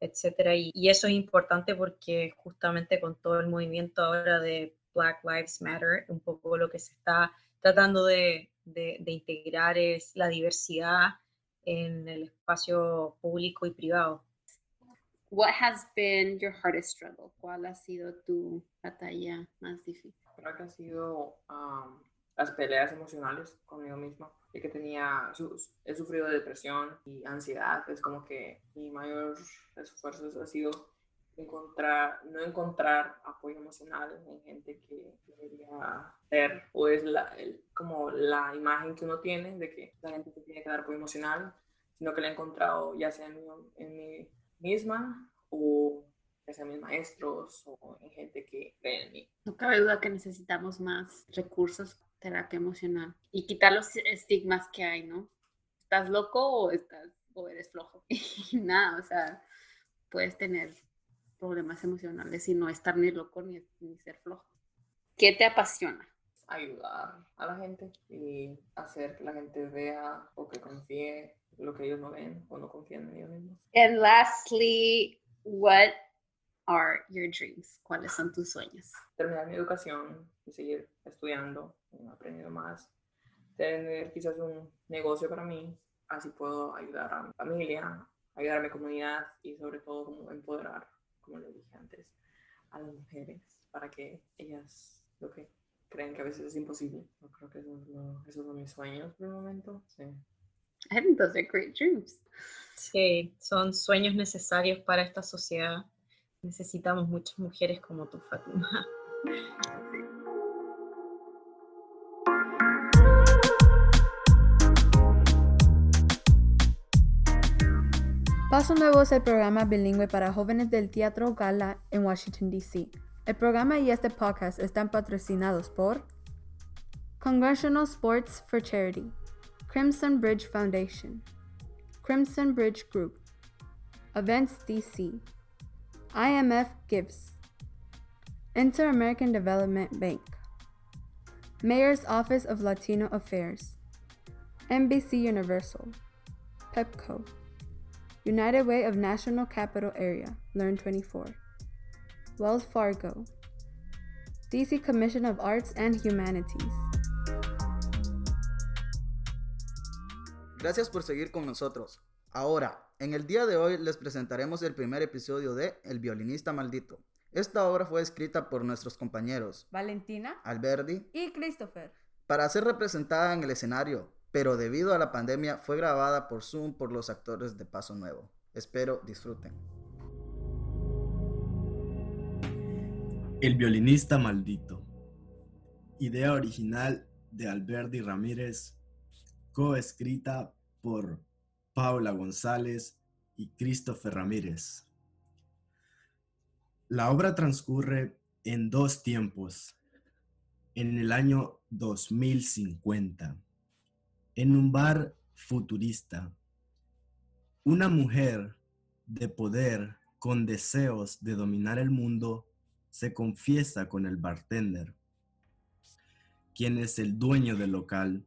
etcétera. 0.00 0.56
Y, 0.56 0.70
y, 0.72 0.88
eso 0.88 1.06
es 1.06 1.12
importante 1.12 1.74
porque 1.74 2.32
justamente 2.38 2.98
con 2.98 3.20
todo 3.20 3.40
el 3.40 3.48
movimiento 3.48 4.02
ahora 4.02 4.40
de 4.40 4.74
Black 4.94 5.22
Lives 5.24 5.60
Matter, 5.60 6.04
un 6.08 6.20
poco 6.20 6.56
lo 6.56 6.70
que 6.70 6.78
se 6.78 6.92
está 6.92 7.32
tratando 7.60 8.04
de, 8.04 8.50
de, 8.64 8.98
de 9.00 9.12
integrar 9.12 9.76
es 9.78 10.12
la 10.14 10.28
diversidad 10.28 11.14
en 11.64 12.08
el 12.08 12.24
espacio 12.24 13.16
público 13.20 13.66
y 13.66 13.70
privado. 13.70 14.22
What 15.30 15.54
has 15.60 15.88
been 15.96 16.38
your 16.38 16.52
hardest 16.62 16.90
struggle? 16.90 17.32
¿Cuál 17.40 17.66
ha 17.66 17.74
sido 17.74 18.14
tu 18.26 18.62
batalla 18.82 19.44
más 19.60 19.84
difícil? 19.84 20.14
Creo 20.36 20.56
que 20.56 20.62
han 20.62 20.70
sido 20.70 21.36
las 22.36 22.50
peleas 22.52 22.92
emocionales 22.92 23.58
conmigo 23.66 23.96
misma. 23.96 24.30
Y 24.52 24.60
que 24.60 24.68
tenía, 24.68 25.32
he 25.84 25.94
sufrido 25.96 26.26
de 26.26 26.34
depresión 26.34 26.96
y 27.04 27.24
ansiedad. 27.24 27.82
Es 27.90 28.00
como 28.00 28.24
que 28.24 28.62
mi 28.76 28.92
mayor 28.92 29.36
esfuerzo 29.76 30.30
ha 30.40 30.46
sido 30.46 30.70
encontrar, 31.36 32.24
no 32.26 32.40
encontrar 32.40 33.16
apoyo 33.24 33.58
emocional 33.58 34.22
en 34.26 34.40
gente 34.42 34.80
que 34.88 35.14
debería 35.26 36.14
ser, 36.28 36.64
o 36.72 36.88
es 36.88 37.02
como 37.72 38.10
la 38.10 38.54
imagen 38.54 38.94
que 38.94 39.04
uno 39.04 39.20
tiene 39.20 39.58
de 39.58 39.70
que 39.70 39.94
la 40.02 40.10
gente 40.10 40.30
te 40.30 40.40
tiene 40.42 40.62
que 40.62 40.68
dar 40.68 40.80
apoyo 40.80 40.98
emocional, 40.98 41.54
sino 41.98 42.14
que 42.14 42.20
la 42.20 42.28
he 42.28 42.32
encontrado 42.32 42.96
ya 42.98 43.10
sea 43.10 43.26
en 43.26 43.38
en 43.76 43.96
mi 43.96 44.28
misma 44.60 45.30
o 45.50 46.04
ya 46.46 46.54
sea 46.54 46.64
mis 46.64 46.80
maestros 46.80 47.62
o 47.66 47.98
en 48.02 48.10
gente 48.10 48.44
que 48.44 48.76
cree 48.80 49.06
en 49.06 49.12
mí. 49.12 49.30
No 49.44 49.56
cabe 49.56 49.80
duda 49.80 50.00
que 50.00 50.10
necesitamos 50.10 50.80
más 50.80 51.26
recursos, 51.32 52.00
terapia 52.18 52.58
emocional 52.58 53.14
y 53.32 53.46
quitar 53.46 53.72
los 53.72 53.94
estigmas 53.96 54.68
que 54.72 54.84
hay, 54.84 55.04
¿no? 55.04 55.28
¿Estás 55.82 56.08
loco 56.08 56.40
o, 56.40 56.70
estás, 56.70 57.08
o 57.34 57.48
eres 57.48 57.70
flojo? 57.70 58.04
Y 58.08 58.56
nada, 58.58 58.98
o 58.98 59.02
sea, 59.02 59.42
puedes 60.10 60.36
tener 60.36 60.74
problemas 61.44 61.84
emocionales 61.84 62.48
y 62.48 62.54
no 62.54 62.68
estar 62.68 62.96
ni 62.96 63.10
loco 63.10 63.42
ni, 63.42 63.62
ni 63.80 63.98
ser 63.98 64.16
flojo. 64.20 64.46
¿Qué 65.16 65.32
te 65.32 65.44
apasiona? 65.44 66.08
Ayudar 66.46 67.24
a 67.36 67.46
la 67.46 67.56
gente 67.56 67.92
y 68.08 68.58
hacer 68.74 69.16
que 69.16 69.24
la 69.24 69.32
gente 69.32 69.66
vea 69.66 70.28
o 70.34 70.48
que 70.48 70.60
confíe 70.60 71.36
lo 71.58 71.74
que 71.74 71.84
ellos 71.84 72.00
no 72.00 72.10
ven 72.10 72.44
o 72.48 72.58
no 72.58 72.68
confían 72.68 73.08
en 73.10 73.16
ellos 73.16 73.30
mismos. 73.30 73.58
And 73.74 73.98
lastly, 73.98 75.20
what 75.44 75.92
are 76.66 77.04
your 77.10 77.30
dreams? 77.30 77.80
¿Cuáles 77.82 78.12
son 78.12 78.32
tus 78.32 78.52
sueños? 78.52 78.90
Terminar 79.16 79.46
mi 79.46 79.54
educación 79.54 80.30
y 80.46 80.52
seguir 80.52 80.88
estudiando, 81.04 81.76
aprendiendo 82.10 82.50
más, 82.50 82.90
tener 83.56 84.12
quizás 84.12 84.36
un 84.38 84.72
negocio 84.88 85.28
para 85.28 85.44
mí, 85.44 85.78
así 86.08 86.30
puedo 86.30 86.74
ayudar 86.74 87.12
a 87.12 87.22
mi 87.22 87.32
familia, 87.34 88.06
ayudar 88.34 88.58
a 88.58 88.62
mi 88.62 88.70
comunidad 88.70 89.26
y 89.42 89.56
sobre 89.56 89.80
todo 89.80 90.06
como 90.06 90.30
empoderar, 90.30 90.88
como 91.24 91.38
le 91.38 91.52
dije 91.52 91.76
antes, 91.76 92.06
a 92.70 92.80
las 92.80 92.92
mujeres 92.92 93.40
para 93.70 93.90
que 93.90 94.20
ellas 94.38 95.02
lo 95.20 95.30
que 95.30 95.48
creen 95.88 96.14
que 96.14 96.22
a 96.22 96.24
veces 96.24 96.46
es 96.46 96.56
imposible. 96.56 97.06
Yo 97.20 97.28
creo 97.30 97.50
que 97.50 97.58
esos 98.28 98.46
son 98.46 98.56
mis 98.56 98.70
sueños 98.70 99.14
por 99.14 99.26
el 99.26 99.32
momento. 99.32 99.82
Sí. 99.88 100.04
I 100.90 101.00
think 101.00 101.18
those 101.18 101.38
are 101.38 101.46
great 101.50 101.74
dreams. 101.76 102.20
Sí, 102.76 103.34
son 103.38 103.72
sueños 103.72 104.14
necesarios 104.14 104.80
para 104.80 105.02
esta 105.02 105.22
sociedad. 105.22 105.84
Necesitamos 106.42 107.08
muchas 107.08 107.38
mujeres 107.38 107.80
como 107.80 108.06
tú, 108.06 108.20
Fatima. 108.28 108.68
Paso 118.54 118.76
Nuevo 118.76 119.02
es 119.02 119.10
el 119.10 119.20
programa 119.20 119.64
bilingüe 119.64 120.06
para 120.06 120.32
jóvenes 120.32 120.70
del 120.70 120.88
Teatro 120.88 121.34
Gala 121.34 121.78
en 121.90 122.04
Washington, 122.04 122.52
D.C. 122.52 122.88
El 123.26 123.34
programa 123.34 123.80
y 123.80 123.90
este 123.90 124.10
podcast 124.10 124.60
están 124.60 124.92
patrocinados 124.92 125.68
por 125.70 126.06
Congressional 127.18 127.82
Sports 127.82 128.44
for 128.46 128.62
Charity. 128.62 129.12
Crimson 129.66 130.20
Bridge 130.20 130.48
Foundation, 130.48 131.20
Crimson 132.02 132.54
Bridge 132.54 132.86
Group, 132.92 133.18
Events 134.14 134.64
DC, 134.68 135.20
IMF 136.14 136.68
Gives, 136.86 137.34
Inter 138.54 138.86
American 138.86 139.32
Development 139.32 139.90
Bank, 139.98 140.22
Mayor's 141.64 142.04
Office 142.06 142.46
of 142.46 142.60
Latino 142.60 143.08
Affairs, 143.10 143.74
NBC 144.70 145.24
Universal, 145.28 145.88
PEPCO, 146.72 147.24
United 148.26 148.66
Way 148.66 148.86
of 148.86 148.96
National 148.96 149.46
Capital 149.46 149.92
Area, 149.96 150.34
Learn 150.54 150.76
24, 150.76 151.26
Wells 152.38 152.64
Fargo, 152.64 153.24
DC 154.50 154.82
Commission 154.82 155.26
of 155.26 155.38
Arts 155.40 155.74
and 155.76 156.00
Humanities. 156.02 156.72
Gracias 160.58 160.88
por 160.88 161.02
seguir 161.02 161.30
con 161.30 161.44
nosotros. 161.44 162.00
Ahora, 162.32 162.88
en 162.98 163.12
el 163.12 163.26
día 163.26 163.44
de 163.44 163.56
hoy 163.56 163.76
les 163.76 163.98
presentaremos 163.98 164.62
el 164.62 164.74
primer 164.74 165.02
episodio 165.02 165.54
de 165.54 165.74
El 165.84 165.98
violinista 165.98 166.54
maldito. 166.54 166.98
Esta 167.32 167.68
obra 167.68 167.84
fue 167.84 168.00
escrita 168.00 168.48
por 168.48 168.64
nuestros 168.64 168.96
compañeros 168.96 169.66
Valentina, 169.70 170.40
Alberdi 170.44 171.10
y 171.12 171.32
Christopher 171.32 171.92
para 172.26 172.48
ser 172.48 172.64
representada 172.64 173.34
en 173.34 173.44
el 173.44 173.50
escenario, 173.50 174.08
pero 174.34 174.56
debido 174.56 174.92
a 174.92 174.98
la 174.98 175.12
pandemia 175.12 175.58
fue 175.58 175.76
grabada 175.76 176.26
por 176.26 176.42
Zoom 176.42 176.74
por 176.74 176.90
los 176.90 177.08
actores 177.08 177.56
de 177.56 177.66
Paso 177.66 177.94
Nuevo. 177.94 178.28
Espero 178.52 179.00
disfruten. 179.06 179.52
El 183.40 183.54
violinista 183.54 184.18
maldito. 184.18 184.84
Idea 186.00 186.32
original 186.32 187.06
de 187.30 187.48
Alberdi 187.48 188.00
Ramírez 188.00 188.76
coescrita 189.52 190.52
por 190.80 191.22
Paula 191.72 192.10
González 192.10 192.98
y 193.36 193.50
Christopher 193.50 194.14
Ramírez. 194.14 194.88
La 196.88 197.12
obra 197.12 197.36
transcurre 197.36 198.18
en 198.42 198.68
dos 198.68 199.04
tiempos. 199.04 199.78
En 200.74 200.98
el 200.98 201.12
año 201.12 201.60
2050, 201.70 203.43
en 204.36 204.56
un 204.56 204.72
bar 204.72 205.14
futurista, 205.34 206.32
una 207.64 207.88
mujer 207.88 208.56
de 209.06 209.28
poder 209.28 209.96
con 210.18 210.46
deseos 210.46 211.22
de 211.22 211.34
dominar 211.34 211.78
el 211.78 211.90
mundo 211.90 212.46
se 212.90 213.12
confiesa 213.12 213.88
con 213.88 214.06
el 214.06 214.16
bartender, 214.16 214.94
quien 216.54 216.78
es 216.78 216.98
el 216.98 217.18
dueño 217.18 217.56
del 217.56 217.72
local. 217.72 218.24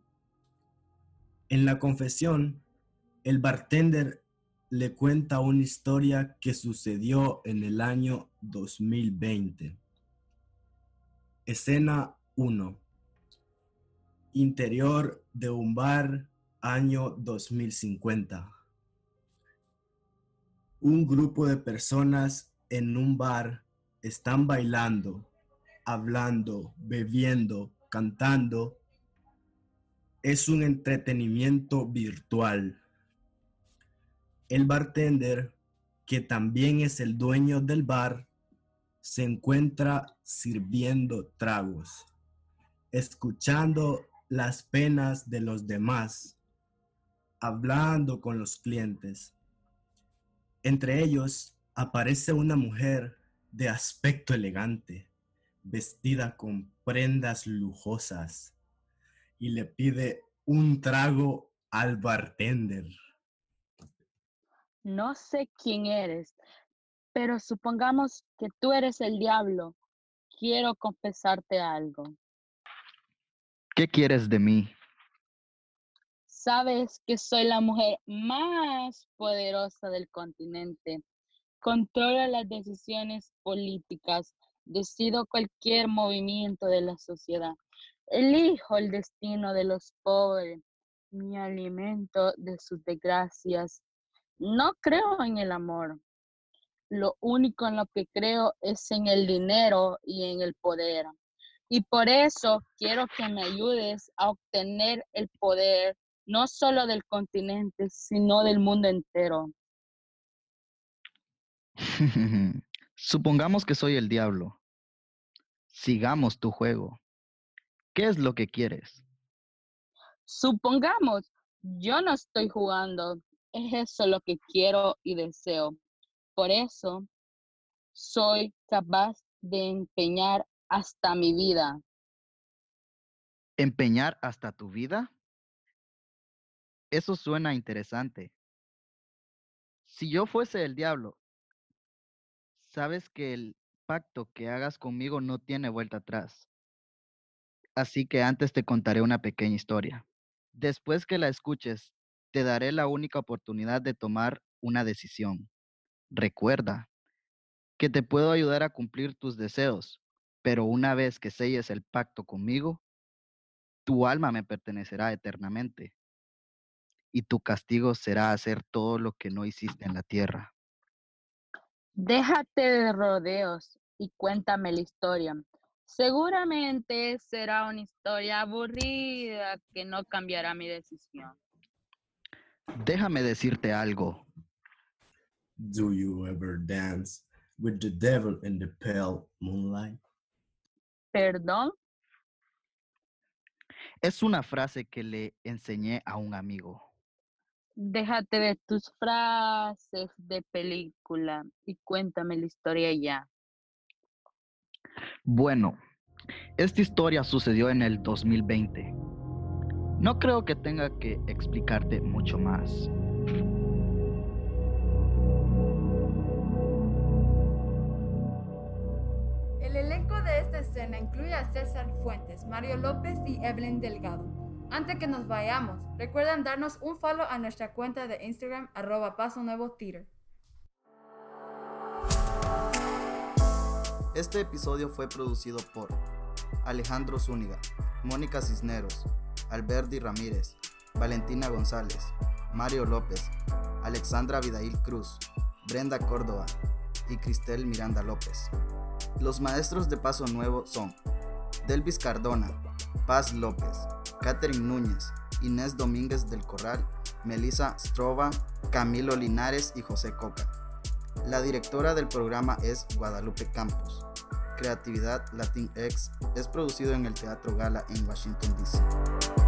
En 1.49 1.65
la 1.65 1.79
confesión, 1.79 2.61
el 3.23 3.39
bartender 3.39 4.23
le 4.69 4.93
cuenta 4.93 5.39
una 5.39 5.63
historia 5.63 6.37
que 6.41 6.53
sucedió 6.53 7.41
en 7.45 7.63
el 7.63 7.79
año 7.79 8.29
2020. 8.41 9.77
Escena 11.45 12.15
1. 12.35 12.86
Interior 14.39 15.25
de 15.33 15.49
un 15.49 15.73
bar 15.73 16.29
año 16.61 17.09
2050. 17.09 18.51
Un 20.79 21.07
grupo 21.07 21.47
de 21.47 21.57
personas 21.57 22.53
en 22.69 22.97
un 22.97 23.17
bar 23.17 23.63
están 24.03 24.45
bailando, 24.45 25.27
hablando, 25.85 26.75
bebiendo, 26.77 27.73
cantando. 27.89 28.77
Es 30.21 30.47
un 30.47 30.61
entretenimiento 30.61 31.87
virtual. 31.87 32.79
El 34.49 34.65
bartender, 34.65 35.51
que 36.05 36.21
también 36.21 36.81
es 36.81 36.99
el 36.99 37.17
dueño 37.17 37.59
del 37.59 37.81
bar, 37.81 38.27
se 39.01 39.23
encuentra 39.23 40.15
sirviendo 40.21 41.25
tragos, 41.37 42.05
escuchando 42.91 44.05
las 44.29 44.63
penas 44.63 45.29
de 45.29 45.41
los 45.41 45.67
demás, 45.67 46.37
hablando 47.39 48.19
con 48.19 48.39
los 48.39 48.57
clientes. 48.57 49.33
Entre 50.63 51.03
ellos 51.03 51.55
aparece 51.75 52.33
una 52.33 52.55
mujer 52.55 53.17
de 53.51 53.69
aspecto 53.69 54.33
elegante, 54.33 55.09
vestida 55.63 56.35
con 56.35 56.71
prendas 56.83 57.47
lujosas, 57.47 58.53
y 59.39 59.49
le 59.49 59.65
pide 59.65 60.21
un 60.45 60.81
trago 60.81 61.51
al 61.69 61.97
bartender. 61.97 62.87
No 64.83 65.15
sé 65.15 65.49
quién 65.61 65.85
eres, 65.85 66.35
pero 67.13 67.39
supongamos 67.39 68.23
que 68.37 68.47
tú 68.59 68.71
eres 68.73 69.01
el 69.01 69.19
diablo. 69.19 69.75
Quiero 70.39 70.75
confesarte 70.75 71.59
algo. 71.59 72.15
¿Qué 73.77 73.87
quieres 73.87 74.27
de 74.27 74.39
mí? 74.39 74.67
Sabes 76.25 76.99
que 77.05 77.15
soy 77.15 77.43
la 77.43 77.61
mujer 77.61 77.99
más 78.07 79.07
poderosa 79.17 79.91
del 79.91 80.09
continente 80.09 81.03
controla 81.59 82.27
las 82.27 82.49
decisiones 82.49 83.31
políticas, 83.43 84.33
decido 84.65 85.27
cualquier 85.27 85.87
movimiento 85.87 86.65
de 86.65 86.81
la 86.81 86.97
sociedad, 86.97 87.53
elijo 88.07 88.77
el 88.77 88.89
destino 88.89 89.53
de 89.53 89.65
los 89.65 89.93
pobres, 90.01 90.59
mi 91.11 91.37
alimento 91.37 92.33
de 92.37 92.57
sus 92.57 92.83
desgracias. 92.83 93.83
No 94.39 94.73
creo 94.81 95.21
en 95.23 95.37
el 95.37 95.51
amor. 95.51 95.99
Lo 96.89 97.15
único 97.19 97.67
en 97.67 97.75
lo 97.75 97.85
que 97.93 98.07
creo 98.11 98.55
es 98.61 98.89
en 98.89 99.05
el 99.05 99.27
dinero 99.27 99.99
y 100.01 100.31
en 100.31 100.41
el 100.41 100.55
poder. 100.55 101.05
Y 101.69 101.81
por 101.81 102.07
eso 102.07 102.61
quiero 102.77 103.07
que 103.17 103.27
me 103.27 103.43
ayudes 103.43 104.11
a 104.15 104.29
obtener 104.29 105.05
el 105.13 105.27
poder 105.39 105.95
no 106.25 106.47
solo 106.47 106.87
del 106.87 107.03
continente, 107.05 107.89
sino 107.89 108.43
del 108.43 108.59
mundo 108.59 108.87
entero. 108.87 109.47
Supongamos 112.95 113.65
que 113.65 113.75
soy 113.75 113.95
el 113.95 114.09
diablo. 114.09 114.59
Sigamos 115.67 116.39
tu 116.39 116.51
juego. 116.51 116.99
¿Qué 117.93 118.05
es 118.05 118.17
lo 118.17 118.33
que 118.33 118.47
quieres? 118.47 119.03
Supongamos, 120.25 121.31
yo 121.61 122.01
no 122.01 122.13
estoy 122.13 122.49
jugando. 122.49 123.21
Es 123.53 123.73
eso 123.73 124.07
lo 124.07 124.19
que 124.21 124.37
quiero 124.51 124.97
y 125.03 125.15
deseo. 125.15 125.75
Por 126.33 126.51
eso 126.51 127.07
soy 127.93 128.53
capaz 128.67 129.17
de 129.41 129.69
empeñar 129.69 130.45
hasta 130.69 131.15
mi 131.15 131.33
vida. 131.33 131.79
¿Empeñar 133.57 134.17
hasta 134.21 134.51
tu 134.51 134.69
vida? 134.69 135.11
Eso 136.91 137.15
suena 137.15 137.53
interesante. 137.53 138.31
Si 139.85 140.09
yo 140.09 140.25
fuese 140.25 140.63
el 140.63 140.75
diablo, 140.75 141.17
sabes 142.69 143.09
que 143.09 143.33
el 143.33 143.55
pacto 143.85 144.29
que 144.33 144.49
hagas 144.49 144.77
conmigo 144.77 145.21
no 145.21 145.39
tiene 145.39 145.69
vuelta 145.69 145.97
atrás. 145.97 146.47
Así 147.73 148.05
que 148.05 148.21
antes 148.21 148.53
te 148.53 148.63
contaré 148.63 149.01
una 149.01 149.21
pequeña 149.21 149.55
historia. 149.55 150.05
Después 150.51 151.05
que 151.05 151.17
la 151.17 151.27
escuches, 151.27 151.93
te 152.31 152.43
daré 152.43 152.71
la 152.71 152.87
única 152.87 153.19
oportunidad 153.19 153.81
de 153.81 153.93
tomar 153.93 154.41
una 154.61 154.83
decisión. 154.83 155.49
Recuerda 156.09 156.89
que 157.77 157.89
te 157.89 158.03
puedo 158.03 158.31
ayudar 158.31 158.63
a 158.63 158.69
cumplir 158.69 159.15
tus 159.15 159.37
deseos, 159.37 160.01
pero 160.41 160.65
una 160.65 160.95
vez 160.95 161.19
que 161.19 161.31
selles 161.31 161.69
el 161.69 161.83
pacto 161.83 162.23
conmigo, 162.23 162.81
tu 163.83 164.05
alma 164.05 164.31
me 164.31 164.43
pertenecerá 164.43 165.11
eternamente 165.13 165.93
y 167.11 167.23
tu 167.23 167.39
castigo 167.39 167.95
será 167.95 168.31
hacer 168.31 168.63
todo 168.63 168.99
lo 168.99 169.13
que 169.13 169.31
no 169.31 169.45
hiciste 169.45 169.85
en 169.85 169.93
la 169.93 170.03
tierra. 170.03 170.53
Déjate 171.93 172.61
de 172.61 172.93
rodeos 172.93 173.79
y 173.97 174.11
cuéntame 174.17 174.71
la 174.71 174.81
historia. 174.81 175.35
Seguramente 175.85 177.17
será 177.17 177.67
una 177.67 177.81
historia 177.81 178.41
aburrida 178.41 179.57
que 179.73 179.85
no 179.85 180.03
cambiará 180.05 180.53
mi 180.53 180.67
decisión. 180.67 181.31
Déjame 182.85 183.23
decirte 183.23 183.73
algo. 183.73 184.27
Do 185.55 185.91
you 185.91 186.27
ever 186.27 186.59
dance 186.59 187.23
with 187.57 187.79
the 187.79 187.89
devil 187.89 188.37
in 188.43 188.59
the 188.59 188.67
pale 188.67 189.27
moonlight? 189.39 189.97
¿Perdón? 191.17 191.71
Es 194.03 194.21
una 194.21 194.43
frase 194.43 194.85
que 194.85 195.01
le 195.01 195.33
enseñé 195.43 196.03
a 196.05 196.17
un 196.17 196.35
amigo. 196.35 196.79
Déjate 197.73 198.37
de 198.37 198.55
tus 198.67 198.93
frases 198.99 200.11
de 200.17 200.43
película 200.51 201.43
y 201.65 201.75
cuéntame 201.83 202.37
la 202.37 202.45
historia 202.45 202.93
ya. 202.93 203.27
Bueno, 205.23 205.79
esta 206.55 206.81
historia 206.81 207.23
sucedió 207.23 207.71
en 207.71 207.81
el 207.81 208.03
2020. 208.03 208.93
No 209.99 210.19
creo 210.19 210.45
que 210.45 210.55
tenga 210.55 210.99
que 210.99 211.19
explicarte 211.25 211.99
mucho 211.99 212.37
más. 212.37 212.91
Incluye 220.95 221.33
a 221.33 221.51
César 221.51 221.87
Fuentes, 222.03 222.45
Mario 222.45 222.77
López 222.77 223.17
y 223.25 223.43
Evelyn 223.43 223.81
Delgado. 223.81 224.25
Antes 224.69 224.97
que 224.97 225.07
nos 225.07 225.27
vayamos, 225.27 225.81
recuerden 225.97 226.43
darnos 226.43 226.77
un 226.81 226.97
follow 226.99 227.25
a 227.29 227.37
nuestra 227.39 227.73
cuenta 227.73 228.07
de 228.07 228.23
Instagram 228.23 228.69
arroba 228.73 229.15
paso 229.15 229.41
nuevo 229.41 229.71
Twitter. 229.71 230.07
Este 234.13 234.41
episodio 234.41 234.89
fue 234.89 235.07
producido 235.07 235.57
por 235.73 235.89
Alejandro 236.65 237.19
Zúñiga, 237.19 237.57
Mónica 238.03 238.41
Cisneros, 238.41 239.05
Alberti 239.49 239.99
Ramírez, 239.99 240.55
Valentina 240.95 241.49
González, 241.49 241.99
Mario 242.53 242.85
López, 242.85 243.29
Alexandra 243.83 244.41
Vidail 244.41 244.77
Cruz, 244.81 245.17
Brenda 245.67 245.99
Córdoba 245.99 246.45
y 247.09 247.17
Cristel 247.17 247.65
Miranda 247.65 248.01
López. 248.03 248.49
Los 249.19 249.41
maestros 249.41 249.89
de 249.89 249.97
Paso 249.97 250.25
Nuevo 250.27 250.65
son 250.65 250.93
Delvis 251.67 251.97
Cardona, 251.97 252.51
Paz 253.05 253.33
López, 253.33 253.77
Catherine 254.21 254.63
Núñez, 254.63 255.11
Inés 255.41 255.75
Domínguez 255.75 256.29
del 256.29 256.45
Corral, 256.45 256.87
Melissa 257.23 257.75
Strova, 257.79 258.29
Camilo 258.71 259.15
Linares 259.15 259.73
y 259.75 259.81
José 259.81 260.13
Coca. 260.13 260.49
La 261.25 261.41
directora 261.41 261.95
del 261.95 262.07
programa 262.07 262.57
es 262.61 262.85
Guadalupe 262.95 263.49
Campos. 263.51 264.05
Creatividad 264.57 265.25
Latinx 265.33 266.11
es 266.35 266.47
producido 266.47 266.93
en 266.93 267.05
el 267.05 267.13
Teatro 267.13 267.55
Gala 267.55 267.85
en 267.89 268.07
Washington, 268.07 268.55
D.C. 268.57 269.46